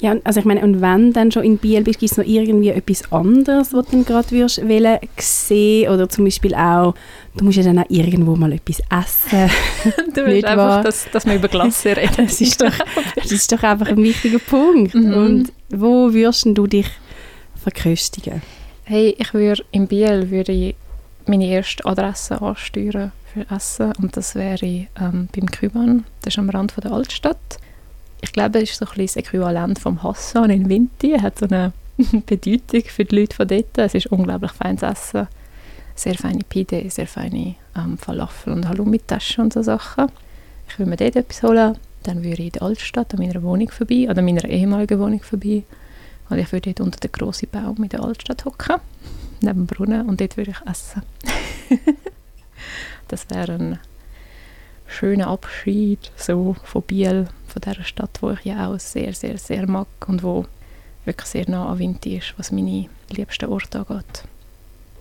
Ja, 0.00 0.10
und- 0.12 0.26
also 0.26 0.40
ich 0.40 0.46
meine, 0.46 0.62
und 0.62 0.80
wenn 0.80 1.06
du 1.08 1.12
dann 1.12 1.30
schon 1.30 1.44
in 1.44 1.58
Biel 1.58 1.82
bist, 1.82 2.00
gibt 2.00 2.10
es 2.10 2.18
noch 2.18 2.24
irgendwie 2.24 2.70
etwas 2.70 3.12
anderes, 3.12 3.72
was 3.72 3.86
du 3.86 4.02
gerade 4.02 4.28
würdest 4.32 4.66
wollen 4.68 4.98
sehen 5.18 5.90
oder 5.92 6.08
zum 6.08 6.24
Beispiel 6.24 6.54
auch, 6.56 6.94
du 7.36 7.44
musst 7.44 7.58
ja 7.58 7.62
dann 7.62 7.78
auch 7.78 7.88
irgendwo 7.88 8.34
mal 8.34 8.52
etwas 8.52 8.80
essen. 8.90 9.48
Du 10.14 10.26
willst 10.26 10.44
einfach, 10.44 10.56
wahr? 10.68 10.82
dass, 10.82 11.06
dass 11.12 11.24
wir 11.24 11.36
über 11.36 11.46
Glasse 11.48 11.96
reden. 11.96 12.14
Das 12.26 12.40
ist 12.40 12.60
doch, 12.60 12.72
das 13.14 13.30
ist 13.30 13.52
doch 13.52 13.62
einfach 13.62 13.86
ein 13.86 13.96
wichtiger 13.98 14.40
Punkt. 14.40 14.94
Mhm. 14.94 15.14
Und 15.14 15.52
wo 15.70 16.12
würdest 16.12 16.46
du 16.46 16.66
dich 16.66 16.86
verköstigen? 17.62 18.42
Hey, 18.84 19.14
ich 19.18 19.32
würde 19.32 19.62
in 19.70 19.86
Biel 19.86 20.30
würde 20.30 20.50
ich 20.52 20.74
meine 21.28 21.46
erste 21.46 21.84
Adresse 21.84 22.40
ansteuern 22.40 23.12
für 23.32 23.50
Essen 23.50 23.92
und 24.00 24.16
das 24.16 24.34
wäre 24.34 24.86
ähm, 25.00 25.28
beim 25.34 25.46
Küban. 25.50 26.04
Das 26.22 26.34
ist 26.34 26.38
am 26.38 26.50
Rand 26.50 26.74
der 26.82 26.92
Altstadt. 26.92 27.58
Ich 28.20 28.32
glaube, 28.32 28.60
es 28.60 28.70
ist 28.70 28.78
so 28.78 28.86
ein 28.86 29.06
das 29.06 29.16
Äquivalent 29.16 29.78
vom 29.78 30.02
Hassan 30.02 30.50
in 30.50 30.68
Vinti. 30.68 31.12
Er 31.12 31.22
hat 31.22 31.38
so 31.38 31.46
eine 31.46 31.72
Bedeutung 32.26 32.84
für 32.86 33.04
die 33.04 33.16
Leute 33.16 33.36
von 33.36 33.48
dort. 33.48 33.76
Es 33.78 33.94
ist 33.94 34.06
unglaublich 34.06 34.52
feines 34.52 34.82
Essen. 34.82 35.28
Sehr 35.94 36.14
feine 36.14 36.40
Pide, 36.48 36.88
sehr 36.88 37.06
feine 37.06 37.56
ähm, 37.76 37.98
Falafel 37.98 38.52
und 38.52 38.68
Halloumi-Taschen 38.68 39.44
und 39.44 39.52
so 39.52 39.62
Sachen. 39.62 40.06
Ich 40.68 40.78
würde 40.78 40.90
mir 40.90 40.96
dort 40.96 41.16
etwas 41.16 41.42
holen. 41.42 41.76
Dann 42.04 42.22
würde 42.24 42.42
ich 42.42 42.46
in 42.46 42.52
der 42.52 42.62
Altstadt 42.62 43.12
an 43.12 43.20
meiner 43.20 43.42
Wohnung 43.42 43.70
vorbei, 43.70 44.08
oder 44.08 44.22
meiner 44.22 44.44
ehemaligen 44.44 44.98
Wohnung 44.98 45.22
vorbei. 45.22 45.64
Und 46.32 46.38
ich 46.38 46.50
würde 46.52 46.72
dort 46.72 46.80
unter 46.86 46.98
den 47.00 47.12
grossen 47.12 47.48
Baum 47.50 47.82
in 47.82 47.88
der 47.90 48.02
Altstadt 48.02 48.44
hocken, 48.44 48.76
neben 49.40 49.60
dem 49.60 49.66
Brunnen, 49.66 50.08
und 50.08 50.20
dort 50.20 50.36
würde 50.36 50.52
ich 50.52 50.70
essen. 50.70 51.02
das 53.08 53.28
wäre 53.30 53.52
ein 53.52 53.78
schöner 54.86 55.28
Abschied 55.28 56.10
so 56.16 56.56
von 56.64 56.82
Biel, 56.82 57.28
von 57.48 57.62
dieser 57.62 57.84
Stadt, 57.84 58.18
wo 58.20 58.30
ich 58.30 58.44
ja 58.44 58.68
auch 58.68 58.78
sehr, 58.78 59.12
sehr, 59.14 59.38
sehr 59.38 59.66
mag 59.68 59.86
und 60.06 60.22
wo 60.22 60.46
wirklich 61.04 61.28
sehr 61.28 61.48
nah 61.50 61.66
an 61.66 61.78
Vinti 61.78 62.16
ist, 62.16 62.34
was 62.38 62.52
meine 62.52 62.86
liebsten 63.10 63.46
Orte 63.50 63.80
angeht. 63.86 64.24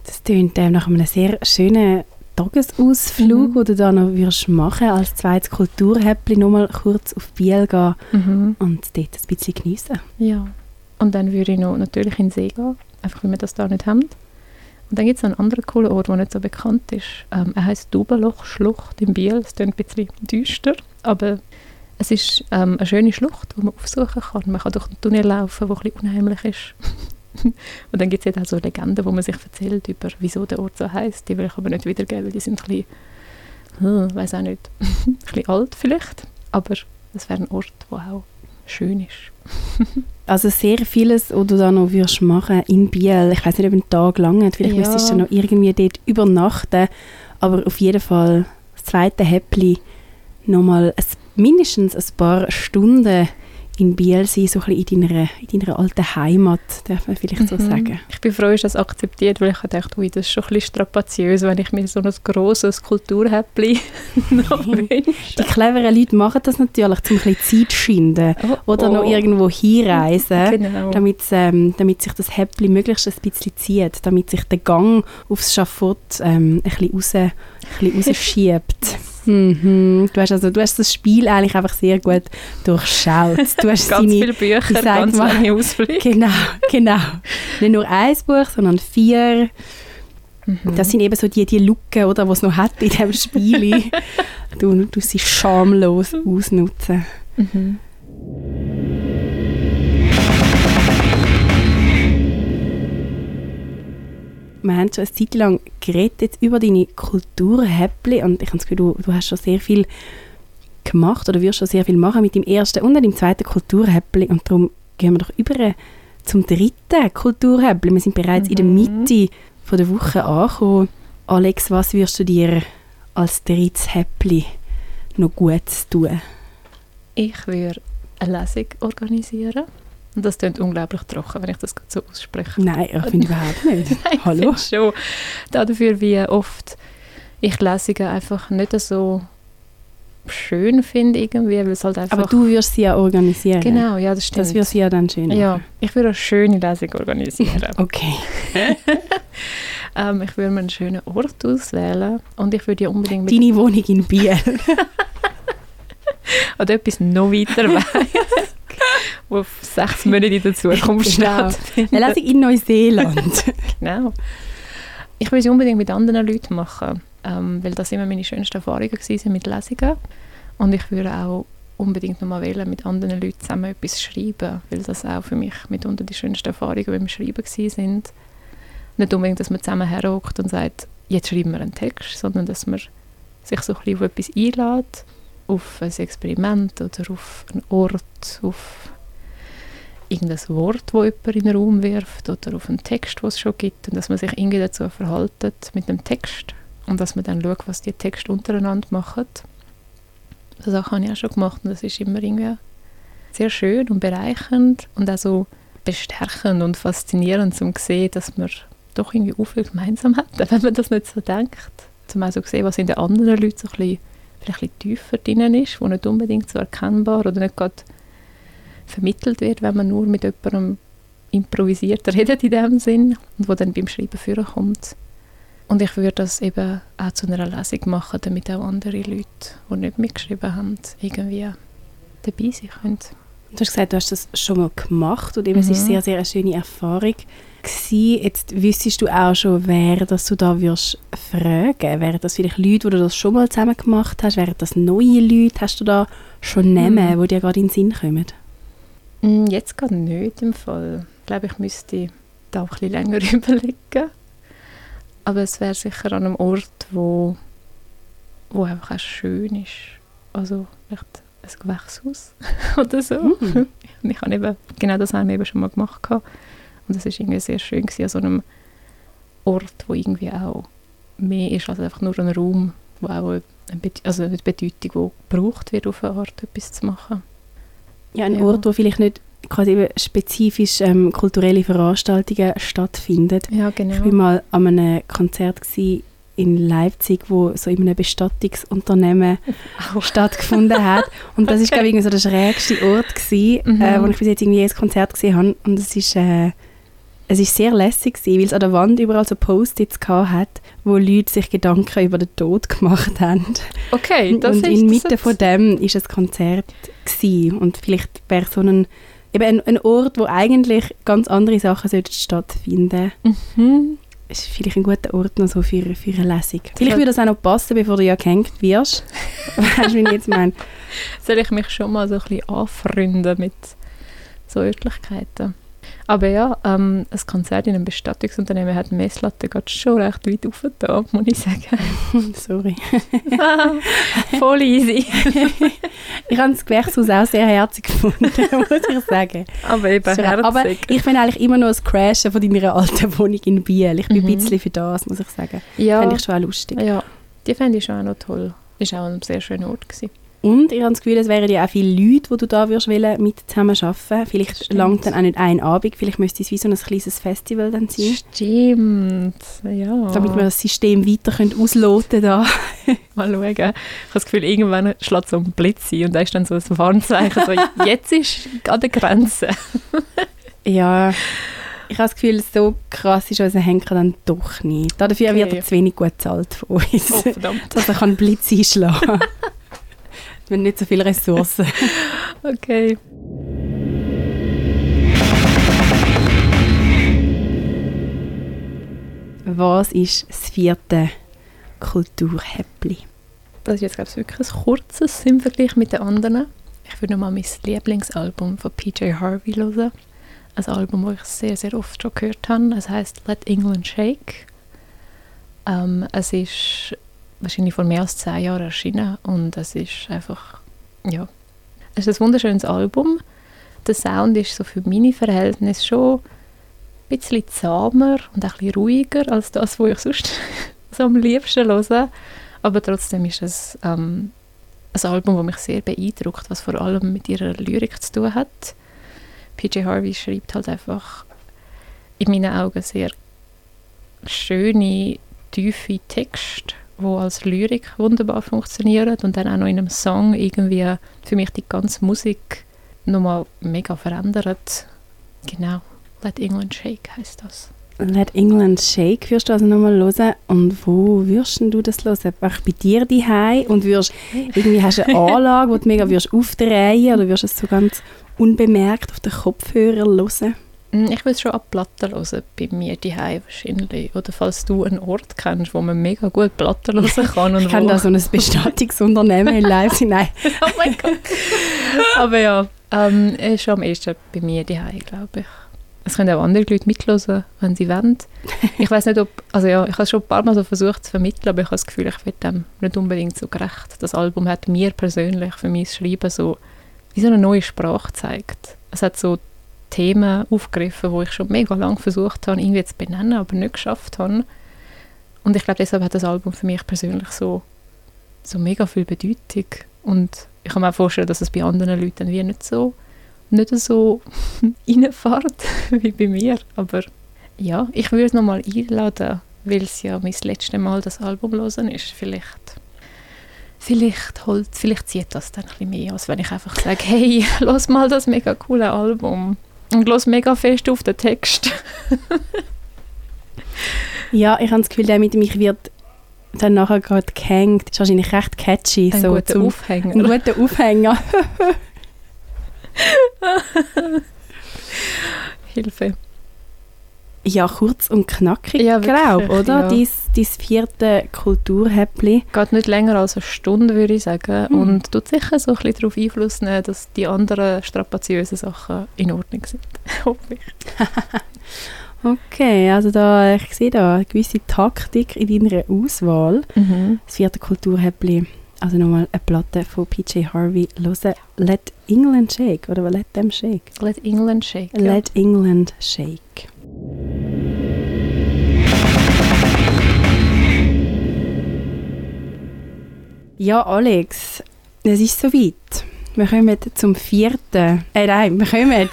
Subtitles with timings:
[0.06, 2.04] Das klingt äh, nach einem sehr schönen
[2.36, 3.54] Tagesausflug, Mhm.
[3.54, 8.56] den du da noch würdest machen als zweites Kulturhäppli nochmal kurz auf Biel gehen Mhm.
[8.60, 10.00] und dort ein bisschen geniessen.
[10.18, 10.48] Ja.
[11.02, 13.68] Und dann würde ich noch natürlich in den See gehen, einfach weil wir das da
[13.68, 14.02] nicht haben.
[14.02, 17.26] Und dann gibt es einen anderen coolen Ort, der nicht so bekannt ist.
[17.32, 19.38] Ähm, er heißt Dubenloch-Schlucht in Biel.
[19.38, 21.40] Es klingt ein bisschen düster, aber
[21.98, 24.44] es ist ähm, eine schöne Schlucht, die man aufsuchen kann.
[24.46, 26.76] Man kann durch einen Tunnel laufen, der ein bisschen unheimlich ist.
[27.44, 30.78] Und dann gibt es auch so Legenden, wo man sich erzählt über, wieso der Ort
[30.78, 31.28] so heißt.
[31.28, 32.86] Die will ich aber nicht wiedergeben, weil die sind ein bisschen,
[33.80, 34.70] hm, weiß auch nicht,
[35.08, 36.28] ein bisschen alt vielleicht.
[36.52, 36.76] Aber
[37.16, 38.24] es wäre ein Ort, der auch
[38.72, 39.88] schön ist.
[40.28, 43.32] Also sehr vieles, was du da noch würdest machen in Biel.
[43.34, 44.80] Ich weiß nicht, ob ein Tag lang Vielleicht Ja.
[44.80, 46.88] müsstest du noch irgendwie dort übernachten.
[47.40, 49.80] Aber auf jeden Fall das zweite Häppli
[50.46, 50.94] nochmal
[51.36, 53.28] mindestens ein paar Stunden
[53.82, 57.48] in Biel sein, so ein bisschen in deiner, in deiner alten Heimat, darf man vielleicht
[57.50, 57.70] so Mhm.
[57.70, 58.00] sagen.
[58.10, 60.68] Ich bin froh, dass das akzeptiert, weil ich dachte, ui, das ist schon ein bisschen
[60.68, 63.80] strapaziös, wenn ich mir so ein grosses Kulturhäppli
[64.30, 65.44] noch Die wünsche.
[65.50, 69.10] cleveren Leute machen das natürlich, um ein bisschen Zeit zu schinden Oh, oder noch oh.
[69.10, 70.52] irgendwo hinreisen.
[70.52, 70.92] Genau.
[70.92, 75.54] damit, ähm, damit sich das Häppli möglichst ein bisschen zieht, damit sich der Gang aufs
[75.54, 77.32] Schafott ähm, ein bisschen, raus, ein
[77.80, 78.98] bisschen rausschiebt.
[79.26, 80.10] Mhm.
[80.14, 82.24] Du, hast also, du hast das Spiel eigentlich einfach sehr gut
[82.64, 83.38] durchschaut.
[83.62, 86.00] Du hast ganz seine, viele Bücher, ganz lange Ausflüge.
[86.00, 86.28] Genau,
[86.70, 87.00] genau.
[87.60, 89.50] Nicht nur ein Buch, sondern vier.
[90.46, 90.76] Mhm.
[90.76, 93.84] Das sind eben so die, die Lücken, oder, die es noch hat in diesem Spiel.
[94.60, 97.06] du, du sie schamlos ausnutzen.
[97.38, 97.80] Mhm.
[104.64, 108.78] Wir haben schon eine Zeit lang geredet über deine Kulturhäppli und ich habe das Gefühl,
[108.78, 109.86] du, du hast schon sehr viel
[110.84, 114.42] gemacht oder wirst schon sehr viel machen mit dem ersten und dem zweiten Kulturhäppli und
[114.46, 115.74] darum gehen wir doch über
[116.24, 117.92] zum dritten Kulturhäppli.
[117.92, 118.74] Wir sind bereits in der Mhm.
[118.74, 119.30] Mitte
[119.64, 120.90] von der Woche angekommen.
[121.28, 122.62] Alex, was wirst du dir
[123.14, 124.46] als drittes Häppli
[125.18, 126.22] noch gut tun?
[127.16, 127.82] Ich würde
[128.20, 129.64] eine Lesung organisieren.
[130.16, 132.62] Und das klingt unglaublich trocken, wenn ich das so ausspreche.
[132.62, 133.92] Nein, ich finde überhaupt nicht.
[134.12, 134.54] Ich Hallo?
[134.54, 134.94] finde schon.
[135.52, 136.78] Dafür, wie oft
[137.40, 139.22] ich Lesungen einfach nicht so
[140.28, 142.18] schön finde, irgendwie, weil es halt einfach...
[142.18, 143.62] Aber du wirst sie ja organisieren.
[143.62, 144.46] Genau, ja, das stimmt.
[144.46, 145.64] Das wird sie ja dann schön ja, machen.
[145.80, 147.62] ich würde eine schöne Lesung organisieren.
[147.78, 148.14] Okay.
[149.96, 153.56] ähm, ich würde mir einen schönen Ort auswählen und ich würde ja unbedingt mit Deine
[153.56, 154.38] Wohnung in Biel.
[156.60, 158.08] oder etwas noch weiter weg,
[159.30, 161.50] wo auf sechs Monate in der Zukunft Genau.
[161.92, 163.44] Eine in Neuseeland.
[163.80, 164.14] Genau.
[165.20, 168.92] Ich will sie unbedingt mit anderen Leuten machen, ähm, weil das immer meine schönsten Erfahrungen
[168.92, 169.98] waren mit Lesungen.
[170.58, 171.46] Und ich würde auch
[171.78, 176.04] unbedingt nochmal wählen, mit anderen Leuten zusammen etwas schreiben, weil das auch für mich mitunter
[176.04, 178.14] die schönsten Erfahrungen beim Schreiben sind.
[178.98, 182.68] Nicht unbedingt, dass man zusammen herhockt und sagt, jetzt schreiben wir einen Text, sondern dass
[182.68, 182.80] man
[183.44, 185.06] sich so ein bisschen auf etwas einlädt,
[185.52, 188.92] auf ein Experiment oder auf einen Ort, auf
[190.10, 193.54] irgendein Wort, das jemand in den Raum wirft oder auf einen Text, den es schon
[193.58, 196.54] gibt und dass man sich irgendwie dazu verhaltet mit dem Text
[196.88, 199.26] und dass man dann schaut, was die Texte untereinander machen.
[200.64, 202.58] Das habe ich auch schon gemacht und das ist immer irgendwie
[203.32, 205.48] sehr schön und bereichernd und auch so
[205.86, 208.50] bestärkend und faszinierend zum sehen, dass man
[208.94, 211.72] doch irgendwie auch viel gemeinsam hat, wenn man das nicht so denkt.
[212.08, 214.00] Zum auch so sehen, was in den anderen Leuten so ein bisschen,
[214.42, 217.74] vielleicht ein bisschen tiefer drin ist, wo nicht unbedingt so erkennbar oder nicht gerade
[218.86, 220.78] vermittelt wird, wenn man nur mit jemandem
[221.32, 224.96] improvisiert redet in dem Sinn und wo dann beim Schreiben vorkommt.
[225.68, 229.26] Und ich würde das eben auch zu einer Lesung machen, damit auch andere Leute,
[229.70, 231.50] die nicht mitgeschrieben haben, irgendwie
[232.24, 233.00] dabei sein können.
[233.52, 235.88] Du hast gesagt, du hast das schon mal gemacht und eben, es ist Mhm.
[235.88, 237.16] sehr, sehr eine schöne Erfahrung
[237.62, 238.24] gewesen.
[238.24, 240.98] Jetzt wüsstest du auch schon, wer das du da würdest
[241.32, 242.00] fragen.
[242.02, 244.38] Wären das vielleicht Leute, die du das schon mal zusammen gemacht hast?
[244.38, 245.62] Wären das neue Leute?
[245.62, 246.08] Hast du da
[246.42, 247.22] schon Namen, Mhm.
[247.22, 248.26] die dir gerade in den Sinn kommen?
[249.22, 251.06] Mm, Jetzt gerade nicht im Fall.
[251.22, 252.08] Ich glaube, ich müsste
[252.52, 254.10] da auch ein bisschen länger überlegen.
[255.24, 257.38] Aber es wäre sicher an einem Ort, wo,
[258.50, 259.72] wo einfach auch schön ist.
[260.34, 261.06] Also vielleicht
[261.44, 262.34] ein Gewächshaus
[262.78, 263.20] oder so.
[263.40, 263.68] Mhm.
[264.04, 266.02] Ich habe eben, genau das haben wir eben schon mal gemacht.
[266.02, 266.28] gehabt.
[266.92, 268.44] Und es war irgendwie sehr schön, gewesen, an so einem
[269.46, 270.64] Ort, wo irgendwie auch
[271.18, 273.42] mehr ist als einfach nur ein Raum, wo auch eine,
[274.04, 277.24] also eine Bedeutung, die gebraucht wird, auf eine Art etwas zu machen.
[278.14, 278.44] Ja, ein Ja.
[278.46, 283.40] Ort, wo vielleicht nicht quasi eben spezifisch ähm, kulturelle Veranstaltungen stattfinden.
[283.50, 283.96] Ja, genau.
[283.96, 285.62] Ich war mal an einem Konzert
[286.36, 289.38] in Leipzig, wo so in einem Bestattungsunternehmen
[290.00, 291.06] stattgefunden hat.
[291.38, 293.82] Und das ist, glaube ich, irgendwie so der schrägste Ort gewesen, Mhm.
[293.82, 295.56] äh, wo ich bis jetzt irgendwie ein Konzert gesehen habe.
[295.66, 296.52] Und es ist, äh,
[297.32, 300.98] es ist sehr lässig gewesen, weil es an der Wand überall so Post-its hat, wo
[300.98, 303.46] Leute sich Gedanken über den Tod gemacht haben.
[303.92, 306.66] Okay, das und ist inmitten von dem ist ein Konzert
[307.06, 307.58] gewesen.
[307.58, 308.86] Und vielleicht wäre so ein,
[309.32, 313.14] eben ein, ein Ort, wo eigentlich ganz andere Sachen sollten stattfinden
[313.56, 313.98] Mhm.
[314.28, 316.62] ist vielleicht ein guter Ort noch so für, für eine Lesung.
[316.76, 319.06] Vielleicht würde das auch noch passen, bevor du ja gehängt wirst.
[319.56, 320.52] weißt du, wie ich jetzt meine?
[321.26, 323.54] Soll ich mich schon mal so ein bisschen anfreunden mit
[324.48, 325.56] so Örtlichkeiten?
[326.12, 331.06] Aber ja, ähm, ein Konzert in einem Bestattungsunternehmen hat Messlatte gerade schon recht weit aufgetan,
[331.12, 331.64] muss ich sagen.
[332.36, 332.76] Sorry.
[334.40, 335.06] Voll easy.
[336.30, 339.46] Ich habe das Gewächshaus auch sehr herzig gefunden, muss ich sagen.
[339.68, 340.26] Aber eben herzig.
[340.46, 344.00] Aber ich bin eigentlich immer noch das Crashen von deiner alten Wohnung in Biel.
[344.00, 344.28] Ich bin Mhm.
[344.30, 345.62] ein bisschen für das, muss ich sagen.
[345.78, 346.82] ja, Fände ich schon auch lustig.
[346.82, 347.04] ja,
[347.46, 348.54] die fände ich schon auch noch toll.
[348.80, 350.10] Ist auch ein sehr schöner Ort gewesen.
[350.44, 352.88] Und ich habe das Gefühl, es wären ja auch viele Leute, die du da würdest
[352.88, 354.26] wollen, mit zusammen arbeiten.
[354.26, 354.74] Vielleicht Stimmt.
[354.78, 357.88] langt dann auch nicht ein Abend, vielleicht müsste es wie so ein kleines Festival dann
[357.90, 358.16] sein.
[358.16, 360.10] Stimmt, ja.
[360.12, 362.46] Damit wir das System weiter können ausloten da.
[363.16, 363.44] Mal schauen.
[363.52, 363.74] Ich habe
[364.16, 367.44] das Gefühl, irgendwann schlägt so ein Blitz ein und da ist dann so ein Warnzeichen,
[367.46, 367.52] so,
[367.86, 369.50] jetzt ist an der Grenze.
[370.64, 371.10] Ja,
[371.90, 374.94] ich habe das Gefühl, so krass ist unser Henker dann doch nicht.
[375.02, 375.36] Dafür Okay.
[375.40, 377.62] wird er zu wenig gut bezahlt von uns, Oh, verdammt.
[377.76, 379.20] dass er kann Blitz einschlagen kann.
[380.52, 381.66] Wir haben nicht so viele Ressourcen.
[382.44, 382.98] Okay.
[389.46, 391.12] Was ist das vierte
[391.80, 392.98] Kulturhäppli?
[393.64, 396.48] Das ist jetzt, glaube ich, wirklich ein kurzes im Vergleich mit den anderen.
[396.84, 399.94] Ich würde nochmal mein Lieblingsalbum von PJ Harvey hören.
[400.56, 402.74] Ein Album, das ich sehr, sehr oft schon gehört habe.
[402.76, 404.48] Es heißt Let England Shake.
[405.66, 406.98] Ähm, es ist
[407.42, 410.60] wahrscheinlich vor mehr als zehn Jahren erschienen und es ist einfach,
[411.04, 411.28] ja,
[411.96, 413.20] es ist ein wunderschönes Album.
[413.88, 419.32] Der Sound ist so für meine Verhältnisse schon ein bisschen zahmer und ein bisschen ruhiger
[419.32, 420.32] als das, was ich sonst
[420.92, 422.10] so am liebsten höre.
[422.62, 424.32] Aber trotzdem ist es ähm,
[424.94, 428.76] ein Album, das mich sehr beeindruckt, was vor allem mit ihrer Lyrik zu tun hat.
[429.58, 431.26] PJ Harvey schreibt halt einfach
[432.18, 433.10] in meinen Augen sehr
[434.26, 435.18] schöne,
[435.52, 440.96] tiefe Texte, die als Lyrik wunderbar funktionieren und dann auch noch in einem Song irgendwie
[441.24, 442.66] für mich die ganze Musik
[443.06, 444.88] nochmal mega verändert.
[445.48, 445.82] Genau,
[446.24, 447.70] Let England Shake heißt das.
[447.98, 450.34] Let England Shake wirst du also nochmal hören.
[450.48, 452.18] Und wo wirst du das hören?
[452.24, 456.34] Einfach bei dir daheim und wirst irgendwie hast du eine Anlage, wo du mega wirst
[456.34, 458.02] aufdrehen oder wirst es so ganz
[458.38, 460.56] unbemerkt auf den Kopfhörer hören?
[460.92, 464.14] Mm, Ich es schon ab Platten hören, bei mir daheim wahrscheinlich.
[464.16, 467.56] Oder falls du einen Ort kennst, wo man mega gut Platten hören kann.
[467.56, 470.08] Und Ich kenne da so ein Bestattungsunternehmen in Leipzig.
[470.10, 470.30] Nein,
[470.62, 471.20] oh mein Gott.
[472.18, 475.46] Aber ja, ähm, ist schon am ehesten bei mir daheim, glaube ich.
[476.04, 478.18] Es können auch andere Leute mithören, wenn sie wollen.
[478.80, 481.06] Ich weiß nicht, ob, also ja, ich habe es schon ein paar Mal so versucht
[481.06, 483.98] zu vermitteln, aber ich habe das Gefühl, ich werde dem nicht unbedingt so gerecht.
[484.00, 486.58] Das Album hat mir persönlich für mein Schreiben so
[487.14, 488.78] wie so eine neue Sprache gezeigt.
[488.90, 489.38] Es hat so
[489.92, 494.18] Themen aufgegriffen, wo ich schon mega lange versucht habe, irgendwie zu benennen, aber nicht geschafft
[494.18, 494.46] habe.
[495.44, 497.62] Und ich glaube, deshalb hat das Album für mich persönlich so,
[498.44, 499.66] so mega viel Bedeutung.
[500.04, 502.94] Und ich kann mir auch vorstellen, dass es bei anderen Leuten wie nicht so,
[503.50, 504.22] nicht so
[504.88, 506.58] reinfährt wie bei mir.
[506.76, 507.04] Aber
[507.58, 511.90] ja, ich würde es nochmal einladen, weil es ja mein letztes Mal das Album hören
[511.90, 512.12] ist.
[512.12, 512.80] Vielleicht,
[513.80, 517.46] vielleicht, holt, vielleicht zieht das dann ein bisschen mehr, als wenn ich einfach sage, hey,
[517.60, 519.58] los mal das mega coole Album.
[519.94, 521.72] Und los mega fest auf den Text.
[524.32, 525.92] ja, ich habe das Gefühl, der mit mich wird
[526.54, 527.90] dann nachher gerade gehängt.
[527.90, 529.12] Ist wahrscheinlich recht catchy.
[529.14, 530.16] Ein so guter zum, Aufhänger.
[530.16, 531.18] ein guter Aufhänger.
[535.74, 536.16] Hilfe.
[537.44, 539.80] Ja, kurz und knackig, Ja, glaube oder?
[539.82, 539.88] ja.
[539.90, 542.44] Dies, dies vierte Kulturhäppli.
[542.54, 544.68] Geht nicht länger als eine Stunde, würde ich sagen.
[544.68, 544.80] Hm.
[544.80, 549.32] Und tut sicher so ein bisschen darauf Einfluss nehmen, dass die anderen strapaziösen Sachen in
[549.32, 549.82] Ordnung sind.
[550.26, 550.60] Hoffe ich.
[552.24, 556.62] Okay, also da, ich sehe da eine gewisse Taktik in deiner Auswahl.
[557.26, 558.46] Das vierte Kulturhäppli.
[558.80, 561.34] Also nochmal eine Platte von PJ Harvey hören.
[561.58, 563.92] Let England Shake, oder Let Them Shake?
[564.02, 564.92] Let England shake.
[564.96, 565.14] ja.
[565.16, 566.68] Let England Shake.
[573.62, 574.64] Ja, Alex,
[575.04, 576.04] es ist soweit.
[576.34, 578.04] Wir kommen zum vierten.
[578.12, 579.08] Äh, nein, wir kommen.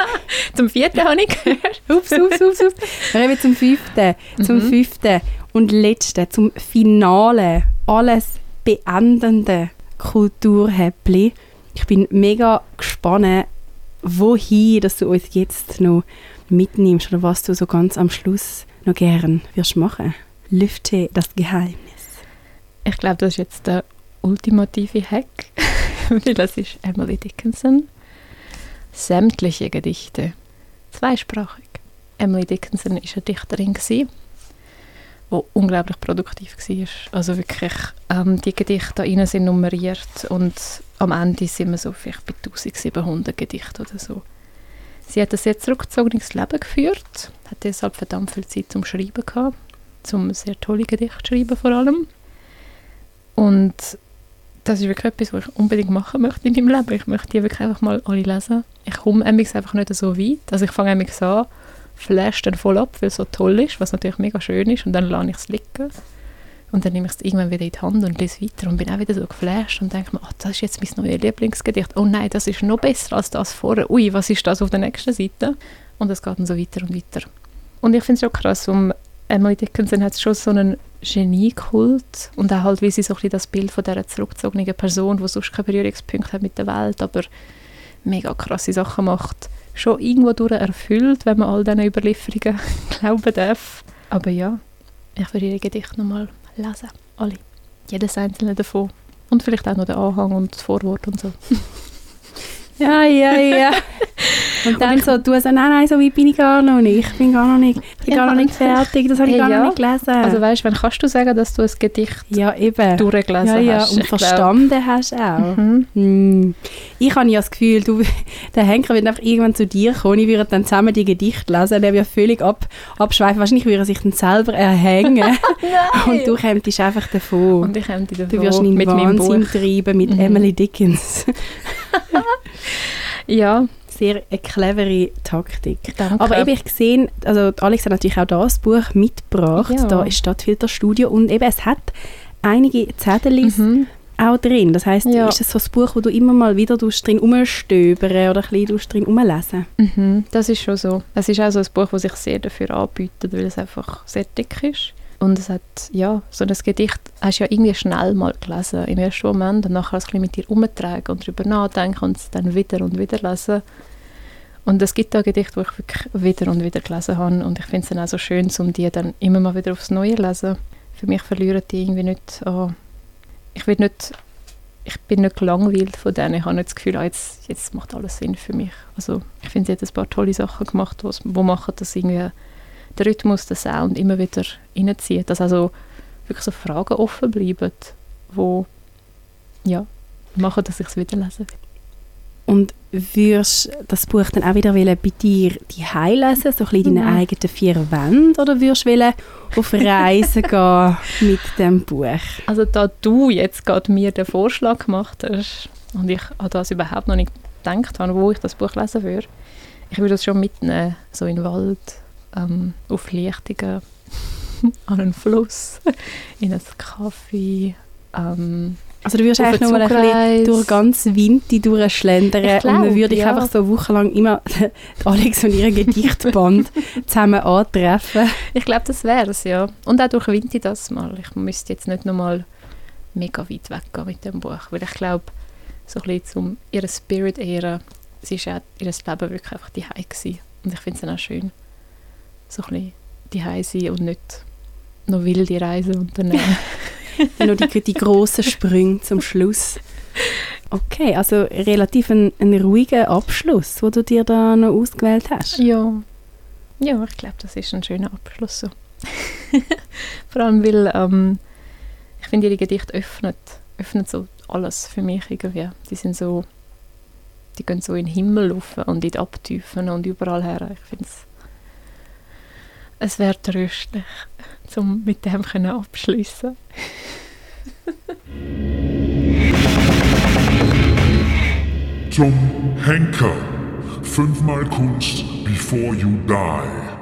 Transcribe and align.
Zum 0.54 0.70
vierten 0.70 1.00
habe 1.00 1.20
ich 1.20 1.26
gehört. 1.42 1.82
ups, 1.88 2.12
ups, 2.12 2.40
ups, 2.40 2.60
ups. 2.60 2.74
Wir 3.12 3.22
kommen 3.22 3.38
zum 3.40 3.56
fünften. 3.56 4.14
Zum 4.40 4.56
Mhm. 4.58 4.68
fünften. 4.68 5.20
und 5.52 5.72
letzte, 5.72 6.28
zum 6.28 6.52
Finale, 6.52 7.64
alles 7.88 8.26
beendende 8.62 9.70
Kulturhäppli. 9.98 11.32
Ich 11.74 11.84
bin 11.88 12.06
mega 12.12 12.62
gespannt, 12.76 13.46
wohin 14.02 14.80
dass 14.80 14.98
du 14.98 15.08
uns 15.10 15.24
jetzt 15.32 15.80
noch 15.80 16.04
mitnimmst 16.48 17.08
oder 17.12 17.24
was 17.24 17.42
du 17.42 17.52
so 17.52 17.66
ganz 17.66 17.98
am 17.98 18.10
Schluss 18.10 18.64
noch 18.84 18.94
gern 18.94 19.40
wirst 19.56 19.74
machen. 19.74 20.14
Lüfte 20.50 21.10
das 21.12 21.34
Geheimnis. 21.34 21.97
Ich 22.88 22.96
glaube, 22.96 23.16
das 23.16 23.34
ist 23.34 23.36
jetzt 23.36 23.66
der 23.66 23.84
ultimative 24.22 25.02
Hack, 25.02 25.26
weil 26.08 26.32
das 26.32 26.56
ist 26.56 26.78
Emily 26.80 27.18
Dickinson. 27.18 27.86
Sämtliche 28.92 29.68
Gedichte, 29.68 30.32
zweisprachig. 30.92 31.66
Emily 32.16 32.46
Dickinson 32.46 32.94
war 32.94 33.02
eine 33.02 33.22
Dichterin, 33.22 33.76
die 33.90 34.06
unglaublich 35.52 36.00
produktiv 36.00 36.56
war. 36.56 36.86
Also 37.12 37.36
wirklich, 37.36 37.74
ähm, 38.08 38.40
die 38.40 38.54
Gedichte 38.54 39.04
da 39.04 39.26
sind 39.26 39.44
nummeriert 39.44 40.24
und 40.30 40.54
am 40.98 41.12
Ende 41.12 41.46
sind 41.46 41.70
wir 41.70 41.78
so 41.78 41.92
vielleicht 41.92 42.24
bei 42.24 42.32
1700 42.42 43.36
Gedichten 43.36 43.82
oder 43.82 43.98
so. 43.98 44.22
Sie 45.06 45.20
hat 45.20 45.32
ein 45.32 45.38
sehr 45.38 45.58
zurückgezogenes 45.58 46.32
Leben 46.32 46.58
geführt, 46.58 47.32
hat 47.50 47.58
deshalb 47.64 47.96
verdammt 47.96 48.30
viel 48.30 48.46
Zeit 48.46 48.72
zum 48.72 48.82
Schreiben 48.82 49.26
gehabt, 49.26 49.58
zum 50.04 50.32
sehr 50.32 50.58
tolle 50.58 50.84
Gedichte 50.84 51.26
schreiben 51.26 51.56
vor 51.56 51.72
allem. 51.72 52.06
Und 53.38 53.74
das 54.64 54.80
ist 54.80 54.88
wirklich 54.88 55.04
etwas, 55.04 55.32
was 55.32 55.46
ich 55.46 55.56
unbedingt 55.56 55.90
machen 55.90 56.22
möchte 56.22 56.48
in 56.48 56.54
meinem 56.54 56.68
Leben. 56.68 56.92
Ich 56.92 57.06
möchte 57.06 57.28
die 57.28 57.42
wirklich 57.44 57.60
einfach 57.60 57.80
mal 57.80 58.02
alle 58.04 58.22
lesen. 58.22 58.64
Ich 58.84 58.96
komme 58.96 59.24
einfach 59.24 59.74
nicht 59.74 59.94
so 59.94 60.18
weit. 60.18 60.40
Also 60.50 60.64
ich 60.64 60.72
fange 60.72 60.90
an, 60.90 61.46
flash 61.94 62.42
dann 62.42 62.54
voll 62.54 62.78
ab, 62.78 62.96
weil 62.98 63.06
es 63.06 63.14
so 63.14 63.24
toll 63.24 63.60
ist, 63.60 63.78
was 63.78 63.92
natürlich 63.92 64.18
mega 64.18 64.40
schön 64.40 64.68
ist, 64.70 64.86
und 64.86 64.92
dann 64.92 65.04
lasse 65.08 65.30
ich 65.30 65.36
es 65.36 65.48
liegen. 65.48 65.90
Und 66.72 66.84
dann 66.84 66.92
nehme 66.92 67.06
ich 67.06 67.12
es 67.12 67.20
irgendwann 67.22 67.52
wieder 67.52 67.64
in 67.64 67.70
die 67.70 67.80
Hand 67.80 68.04
und 68.04 68.20
lese 68.20 68.42
weiter 68.42 68.68
und 68.68 68.76
bin 68.76 68.90
auch 68.90 68.98
wieder 68.98 69.14
so 69.14 69.24
geflasht 69.24 69.80
und 69.82 69.92
denke 69.92 70.16
mir, 70.16 70.20
oh, 70.22 70.34
das 70.38 70.50
ist 70.50 70.60
jetzt 70.60 70.82
mein 70.82 71.04
neues 71.04 71.22
Lieblingsgedicht. 71.22 71.96
Oh 71.96 72.04
nein, 72.04 72.28
das 72.30 72.48
ist 72.48 72.62
noch 72.62 72.80
besser 72.80 73.16
als 73.16 73.30
das 73.30 73.52
vorher. 73.52 73.88
Ui, 73.88 74.12
was 74.12 74.30
ist 74.30 74.44
das 74.46 74.62
auf 74.62 74.70
der 74.70 74.80
nächsten 74.80 75.12
Seite? 75.12 75.56
Und 75.98 76.10
es 76.10 76.22
geht 76.22 76.38
dann 76.38 76.46
so 76.46 76.58
weiter 76.58 76.82
und 76.82 76.94
weiter. 76.94 77.26
Und 77.80 77.94
ich 77.94 78.02
finde 78.02 78.14
es 78.14 78.20
schon 78.20 78.32
krass, 78.32 78.68
um 78.68 78.92
Emily 79.28 79.56
Dickinson 79.56 80.02
hat 80.02 80.18
schon 80.18 80.34
so 80.34 80.50
einen 80.50 80.78
Geniekult 81.02 82.30
und 82.36 82.52
auch 82.52 82.62
halt, 82.62 82.82
wie 82.82 82.90
sie 82.90 83.02
so 83.02 83.14
ein 83.14 83.16
bisschen 83.16 83.30
das 83.30 83.46
Bild 83.46 83.70
von 83.70 83.84
dieser 83.84 84.06
zurückgezogenen 84.06 84.74
Person, 84.74 85.18
die 85.18 85.28
sonst 85.28 85.52
keine 85.52 85.64
Berührungspunkte 85.64 86.32
hat 86.32 86.42
mit 86.42 86.58
der 86.58 86.66
Welt, 86.66 87.02
aber 87.02 87.22
mega 88.04 88.34
krasse 88.34 88.72
Sachen 88.72 89.04
macht, 89.04 89.48
schon 89.74 90.00
irgendwo 90.00 90.32
durch 90.32 90.52
erfüllt, 90.52 91.26
wenn 91.26 91.38
man 91.38 91.48
all 91.48 91.62
diesen 91.62 91.84
Überlieferungen 91.84 92.58
glauben 92.98 93.34
darf. 93.34 93.84
Aber 94.10 94.30
ja, 94.30 94.58
ich 95.14 95.32
würde 95.32 95.46
ihre 95.46 95.58
Gedichte 95.58 95.98
nochmal 95.98 96.28
lesen. 96.56 96.88
Alle. 97.16 97.34
Jedes 97.90 98.18
einzelne 98.18 98.54
davon. 98.54 98.90
Und 99.30 99.42
vielleicht 99.42 99.68
auch 99.68 99.76
noch 99.76 99.84
den 99.84 99.96
Anhang 99.96 100.32
und 100.32 100.54
das 100.54 100.62
Vorwort 100.62 101.06
und 101.06 101.20
so. 101.20 101.32
ja, 102.78 103.02
ja, 103.04 103.32
ja. 103.40 103.70
Und 104.64 104.80
dann 104.80 104.94
und 104.94 105.04
so, 105.04 105.18
du 105.18 105.32
sagst, 105.32 105.44
nein, 105.46 105.54
nein, 105.54 105.86
so 105.86 105.98
weit 105.98 106.14
bin 106.14 106.26
ich 106.26 106.36
gar 106.36 106.62
noch 106.62 106.80
nicht. 106.80 107.08
Ich 107.08 107.18
bin 107.18 107.32
gar 107.32 107.46
noch 107.46 107.58
nicht, 107.58 107.80
ich 108.00 108.06
bin 108.06 108.14
ja. 108.14 108.26
gar 108.26 108.34
noch 108.34 108.40
nicht 108.40 108.54
fertig, 108.54 109.08
das 109.08 109.20
habe 109.20 109.28
ich 109.30 109.34
hey, 109.34 109.40
gar 109.40 109.50
ja. 109.50 109.58
noch 109.58 109.66
nicht 109.66 109.76
gelesen. 109.76 110.10
Also 110.10 110.40
weißt, 110.40 110.64
du, 110.64 110.68
wann 110.68 110.74
kannst 110.74 111.02
du 111.02 111.08
sagen, 111.08 111.36
dass 111.36 111.54
du 111.54 111.62
ein 111.62 111.70
Gedicht 111.78 112.24
ja, 112.28 112.54
eben. 112.56 112.96
durchgelesen 112.96 113.46
ja, 113.46 113.58
ja. 113.58 113.74
hast? 113.80 113.96
Und 113.96 114.06
verstanden 114.06 114.68
glaub. 114.68 114.82
hast 114.86 115.14
auch. 115.14 115.56
Mhm. 115.56 115.86
Hm. 115.94 116.54
Ich 116.98 117.14
habe 117.14 117.30
ja 117.30 117.38
das 117.38 117.50
Gefühl, 117.50 117.82
du, 117.82 118.02
der 118.54 118.64
Henker 118.64 118.94
wird 118.94 119.06
einfach 119.06 119.22
irgendwann 119.22 119.54
zu 119.54 119.66
dir 119.66 119.92
kommen, 119.92 120.18
ich 120.18 120.26
würde 120.26 120.44
dann 120.44 120.64
zusammen 120.64 120.92
die 120.92 121.04
Gedichte 121.04 121.52
lesen, 121.52 121.80
der 121.80 121.92
wird 121.92 122.06
völlig 122.06 122.42
ab, 122.42 122.66
abschweifen. 122.98 123.38
Wahrscheinlich 123.38 123.64
würde 123.64 123.78
er 123.78 123.84
sich 123.84 124.00
dann 124.00 124.12
selber 124.12 124.54
erhängen. 124.54 125.38
und 126.06 126.26
du 126.26 126.34
kämpfst 126.34 126.80
einfach 126.80 127.06
davon. 127.08 127.62
Und 127.62 127.76
ich 127.76 127.86
kämpfe 127.86 128.14
davon. 128.14 128.36
Du 128.36 128.42
wirst 128.42 128.62
ihn 128.62 128.74
mit 128.74 128.88
Wahnsinn 128.88 129.44
treiben 129.44 129.96
mit 129.96 130.10
mhm. 130.10 130.20
Emily 130.20 130.52
Dickens. 130.52 131.26
ja, 133.26 133.66
sehr 133.98 134.22
eine 134.30 134.38
clevere 134.38 135.10
Taktik. 135.24 135.78
Danke. 135.96 136.20
Aber 136.20 136.38
eben, 136.38 136.50
ich 136.50 136.64
gesehen, 136.64 137.08
also 137.24 137.52
Alex 137.60 137.84
hat 137.84 137.92
natürlich 137.92 138.18
auch 138.18 138.26
das 138.26 138.58
Buch 138.58 138.94
mitgebracht, 138.94 139.74
ja. 139.74 139.84
da 139.84 140.04
ist 140.04 140.18
Stadtfilterstudio 140.18 141.08
und 141.08 141.30
eben 141.30 141.44
es 141.44 141.64
hat 141.64 141.78
einige 142.42 142.88
Zettel 142.96 143.40
mhm. 143.40 143.86
auch 144.16 144.38
drin. 144.38 144.72
Das 144.72 144.86
heißt, 144.86 145.06
ja. 145.06 145.28
ist 145.28 145.40
es 145.40 145.50
so 145.50 145.58
ein 145.58 145.64
Buch, 145.72 145.96
wo 145.96 146.00
du 146.00 146.10
immer 146.10 146.32
mal 146.32 146.56
wieder 146.56 146.76
drin 146.76 147.18
umstöbern 147.18 148.30
oder 148.30 148.44
ein 148.44 148.66
bisschen 148.66 148.78
drin 148.88 149.04
umlesen? 149.04 149.66
Mhm, 149.76 150.24
das 150.30 150.48
ist 150.48 150.62
schon 150.62 150.76
so. 150.76 151.02
Es 151.14 151.28
ist 151.28 151.40
auch 151.40 151.50
so 151.50 151.58
ein 151.58 151.66
Buch, 151.74 151.88
das 151.90 152.02
sich 152.02 152.12
sehr 152.12 152.38
dafür 152.38 152.70
anbietet, 152.70 153.32
weil 153.32 153.46
es 153.46 153.58
einfach 153.58 154.06
sehr 154.06 154.26
dick 154.36 154.62
ist. 154.62 154.94
Und 155.18 155.38
es 155.38 155.48
hat, 155.48 155.62
ja, 155.90 156.22
so 156.30 156.44
ein 156.44 156.56
Gedicht 156.64 157.00
hast 157.20 157.40
du 157.40 157.44
ja 157.44 157.50
irgendwie 157.50 157.74
schnell 157.74 158.14
mal 158.14 158.34
gelesen 158.40 158.84
im 158.84 158.98
ersten 158.98 159.26
Moment 159.26 159.66
und 159.66 159.72
nachher 159.72 159.96
ein 159.96 160.02
bisschen 160.02 160.20
mit 160.20 160.36
dir 160.36 160.48
umtragen 160.48 161.10
und 161.12 161.22
darüber 161.22 161.44
nachdenken 161.44 162.04
und 162.04 162.16
es 162.16 162.30
dann 162.30 162.54
wieder 162.54 162.84
und 162.84 162.98
wieder 162.98 163.18
lesen. 163.28 163.62
Und 164.64 164.80
es 164.80 164.94
gibt 164.94 165.14
da 165.14 165.22
Gedichte, 165.22 165.54
die 165.54 165.60
ich 165.68 165.78
wirklich 165.78 166.08
wieder 166.12 166.50
und 166.52 166.62
wieder 166.62 166.80
gelesen 166.80 167.18
habe 167.18 167.44
und 167.44 167.58
ich 167.58 167.64
finde 167.64 167.84
es 167.84 167.88
dann 167.88 167.98
auch 167.98 168.06
so 168.06 168.18
schön, 168.18 168.48
um 168.58 168.72
die 168.72 168.90
dann 168.90 169.14
immer 169.18 169.40
mal 169.40 169.56
wieder 169.56 169.72
aufs 169.72 169.90
Neue 169.90 170.14
zu 170.14 170.22
lesen. 170.22 170.56
Für 170.92 171.06
mich 171.06 171.22
verlieren 171.22 171.62
die 171.70 171.82
irgendwie 171.82 172.02
nicht 172.04 172.46
an... 172.46 172.76
Ich, 173.54 173.66
will 173.66 173.76
nicht, 173.78 174.12
ich 174.84 175.00
bin 175.00 175.22
nicht 175.22 175.36
gelangweilt 175.36 175.96
von 175.96 176.14
denen. 176.14 176.34
Ich 176.34 176.44
habe 176.44 176.54
nicht 176.54 176.68
das 176.68 176.74
Gefühl, 176.76 176.96
ah, 176.96 177.02
jetzt, 177.04 177.48
jetzt 177.48 177.74
macht 177.74 177.94
alles 177.94 178.18
Sinn 178.18 178.36
für 178.36 178.52
mich. 178.52 178.70
Also 178.94 179.22
ich 179.42 179.48
finde, 179.48 179.66
sie 179.66 179.72
hat 179.72 179.82
ein 179.82 179.94
paar 179.94 180.10
tolle 180.10 180.34
Sachen 180.34 180.66
gemacht, 180.66 181.02
die 181.02 181.42
machen, 181.42 181.74
dass 181.76 181.96
irgendwie 181.96 182.30
der 182.98 183.06
Rhythmus, 183.06 183.46
der 183.46 183.56
Sound 183.56 183.98
immer 183.98 184.18
wieder 184.18 184.42
reinzieht. 184.76 185.30
Dass 185.30 185.40
also 185.40 185.70
wirklich 186.26 186.44
so 186.44 186.50
Fragen 186.50 186.94
offen 186.94 187.30
bleiben, 187.30 187.72
die 188.36 188.64
ja, 189.70 189.86
machen, 190.36 190.64
dass 190.64 190.80
ich 190.80 190.86
es 190.86 190.96
wieder 190.96 191.16
lesen 191.16 191.46
will. 191.48 191.58
Und 192.46 192.72
würdest 192.92 193.70
das 193.88 194.06
Buch 194.06 194.30
dann 194.30 194.42
auch 194.42 194.54
wieder 194.54 194.72
bei 194.72 194.94
dir 194.96 195.50
die 195.70 195.84
lesen, 196.14 196.52
so 196.52 196.64
ein 196.64 196.70
bisschen 196.70 196.76
in 196.76 196.94
deinen 196.94 197.10
mhm. 197.10 197.18
eigenen 197.18 197.48
vier 197.48 197.90
Wänden, 197.90 198.40
oder 198.40 198.58
würdest 198.58 198.86
du 198.86 199.14
auf 199.56 199.72
Reisen 199.74 200.42
gehen 200.48 200.96
mit 201.20 201.40
dem 201.58 201.82
Buch? 201.82 202.06
Also 202.46 202.64
da 202.64 202.90
du 203.02 203.28
jetzt 203.28 203.66
gerade 203.66 203.92
mir 203.92 204.12
den 204.12 204.24
Vorschlag 204.24 204.86
gemacht 204.86 205.24
hast 205.30 205.68
und 205.92 206.08
ich 206.08 206.22
an 206.38 206.48
das 206.48 206.70
überhaupt 206.70 207.08
noch 207.08 207.16
nicht 207.16 207.32
gedacht 207.62 207.98
habe, 207.98 208.14
wo 208.14 208.30
ich 208.30 208.38
das 208.38 208.54
Buch 208.54 208.74
lesen 208.74 209.02
würde, 209.02 209.26
ich 209.90 209.98
würde 209.98 210.14
das 210.14 210.24
schon 210.24 210.40
mitnehmen, 210.40 210.96
so 211.12 211.26
in 211.26 211.36
den 211.36 211.44
Wald, 211.44 211.78
ähm, 212.36 212.74
auf 212.88 213.12
Lichtungen, 213.12 213.82
an 214.86 215.00
einen 215.00 215.12
Fluss, 215.12 215.80
in 216.40 216.52
einen 216.52 216.62
Kaffee, 216.76 217.74
ähm, 218.16 218.76
also 219.04 219.16
du 219.16 219.24
würdest 219.24 219.40
eigentlich 219.40 219.70
mal 219.70 219.80
ein 219.80 220.44
durch 220.44 220.66
ganz 220.66 221.06
Winti 221.06 221.60
durchschlendern 221.60 222.42
glaub, 222.42 222.64
und 222.64 222.82
dann 222.82 222.94
würde 222.94 223.14
ich 223.14 223.20
ja. 223.20 223.30
einfach 223.30 223.50
so 223.50 223.68
wochenlang 223.68 224.12
immer 224.12 224.42
Alex 225.04 225.44
und 225.44 225.54
ihre 225.54 225.70
Gedichtband 225.70 226.70
zusammen 227.06 227.40
antreffen. 227.40 228.28
Ich 228.54 228.64
glaube, 228.64 228.82
das 228.86 229.04
wäre 229.04 229.30
es, 229.30 229.44
ja. 229.44 229.68
Und 229.84 230.00
auch 230.00 230.08
durch 230.08 230.26
Winti 230.26 230.58
das 230.58 230.90
mal. 230.90 231.16
Ich 231.20 231.34
müsste 231.36 231.72
jetzt 231.72 231.86
nicht 231.86 232.04
noch 232.06 232.14
mal 232.14 232.44
mega 233.14 233.48
weit 233.48 233.70
weggehen 233.70 234.06
mit 234.06 234.24
dem 234.24 234.40
Buch, 234.40 234.66
weil 234.70 234.82
ich 234.82 234.90
glaube, 234.90 235.24
so 235.86 236.00
ein 236.00 236.06
bisschen 236.06 236.26
zum 236.26 236.56
ihren 236.72 236.88
Spirit 236.88 237.38
ehren, 237.38 237.80
sie 238.22 238.34
ist 238.34 238.46
ja 238.46 238.60
ihr 238.80 238.86
Leben 238.86 239.30
wirklich 239.30 239.52
einfach 239.52 239.70
die 239.70 239.82
gewesen. 239.82 240.40
Und 240.64 240.74
ich 240.74 240.80
finde 240.80 240.96
es 240.96 241.00
dann 241.02 241.14
auch 241.14 241.18
schön, 241.18 241.52
so 242.48 242.62
ein 242.64 242.68
bisschen 242.68 242.92
die 243.32 243.62
sein 243.62 243.90
und 243.90 244.00
nicht 244.00 244.44
noch 245.06 245.24
wilde 245.24 245.60
Reisen 245.60 245.96
unternehmen. 245.96 246.56
Dann 247.38 247.48
noch 247.56 247.56
die, 247.56 247.80
die 247.80 247.94
grossen 247.94 248.44
Sprünge 248.44 249.00
zum 249.00 249.20
Schluss. 249.20 249.78
Okay, 250.70 251.14
also 251.14 251.42
relativ 251.42 252.10
ein, 252.10 252.32
ein 252.38 252.60
ruhiger 252.60 253.08
Abschluss, 253.08 253.82
wo 253.82 253.90
du 253.90 254.02
dir 254.02 254.24
da 254.24 254.54
noch 254.56 254.74
ausgewählt 254.74 255.30
hast. 255.30 255.58
Ja, 255.58 255.92
ja 256.78 257.04
ich 257.04 257.16
glaube, 257.16 257.36
das 257.38 257.56
ist 257.56 257.72
ein 257.72 257.82
schöner 257.82 258.12
Abschluss. 258.12 258.60
So. 258.60 258.68
Vor 260.28 260.42
allem, 260.42 260.62
weil 260.64 260.90
ähm, 260.94 261.38
ich 262.20 262.28
finde, 262.28 262.48
ihre 262.48 262.56
Gedichte 262.56 262.92
öffnet, 262.92 263.36
öffnet 263.78 264.10
so 264.10 264.26
alles 264.48 264.86
für 264.86 265.02
mich 265.02 265.30
irgendwie. 265.30 265.70
Die 265.90 265.94
sind 265.94 266.16
so, 266.16 266.44
die 267.58 267.64
gehen 267.64 267.80
so 267.80 267.94
in 267.94 268.06
den 268.06 268.14
Himmel 268.14 268.52
rauf 268.52 268.76
und 268.86 269.04
in 269.04 269.10
die 269.10 269.18
Abtiefen 269.18 269.88
und 269.88 270.04
überall 270.04 270.42
her. 270.42 270.70
Ich 270.72 270.80
finde 270.80 271.04
es, 271.04 271.27
es 272.98 273.18
wäre 273.18 273.40
tröstlich 273.40 274.04
um 274.76 275.02
mit 275.04 275.24
dem 275.24 275.42
abschließen 275.66 276.56
Zum 282.10 282.32
Henker. 282.84 283.36
Fünfmal 284.02 284.64
Kunst 284.70 285.24
before 285.44 285.94
you 285.94 286.18
die. 286.26 286.97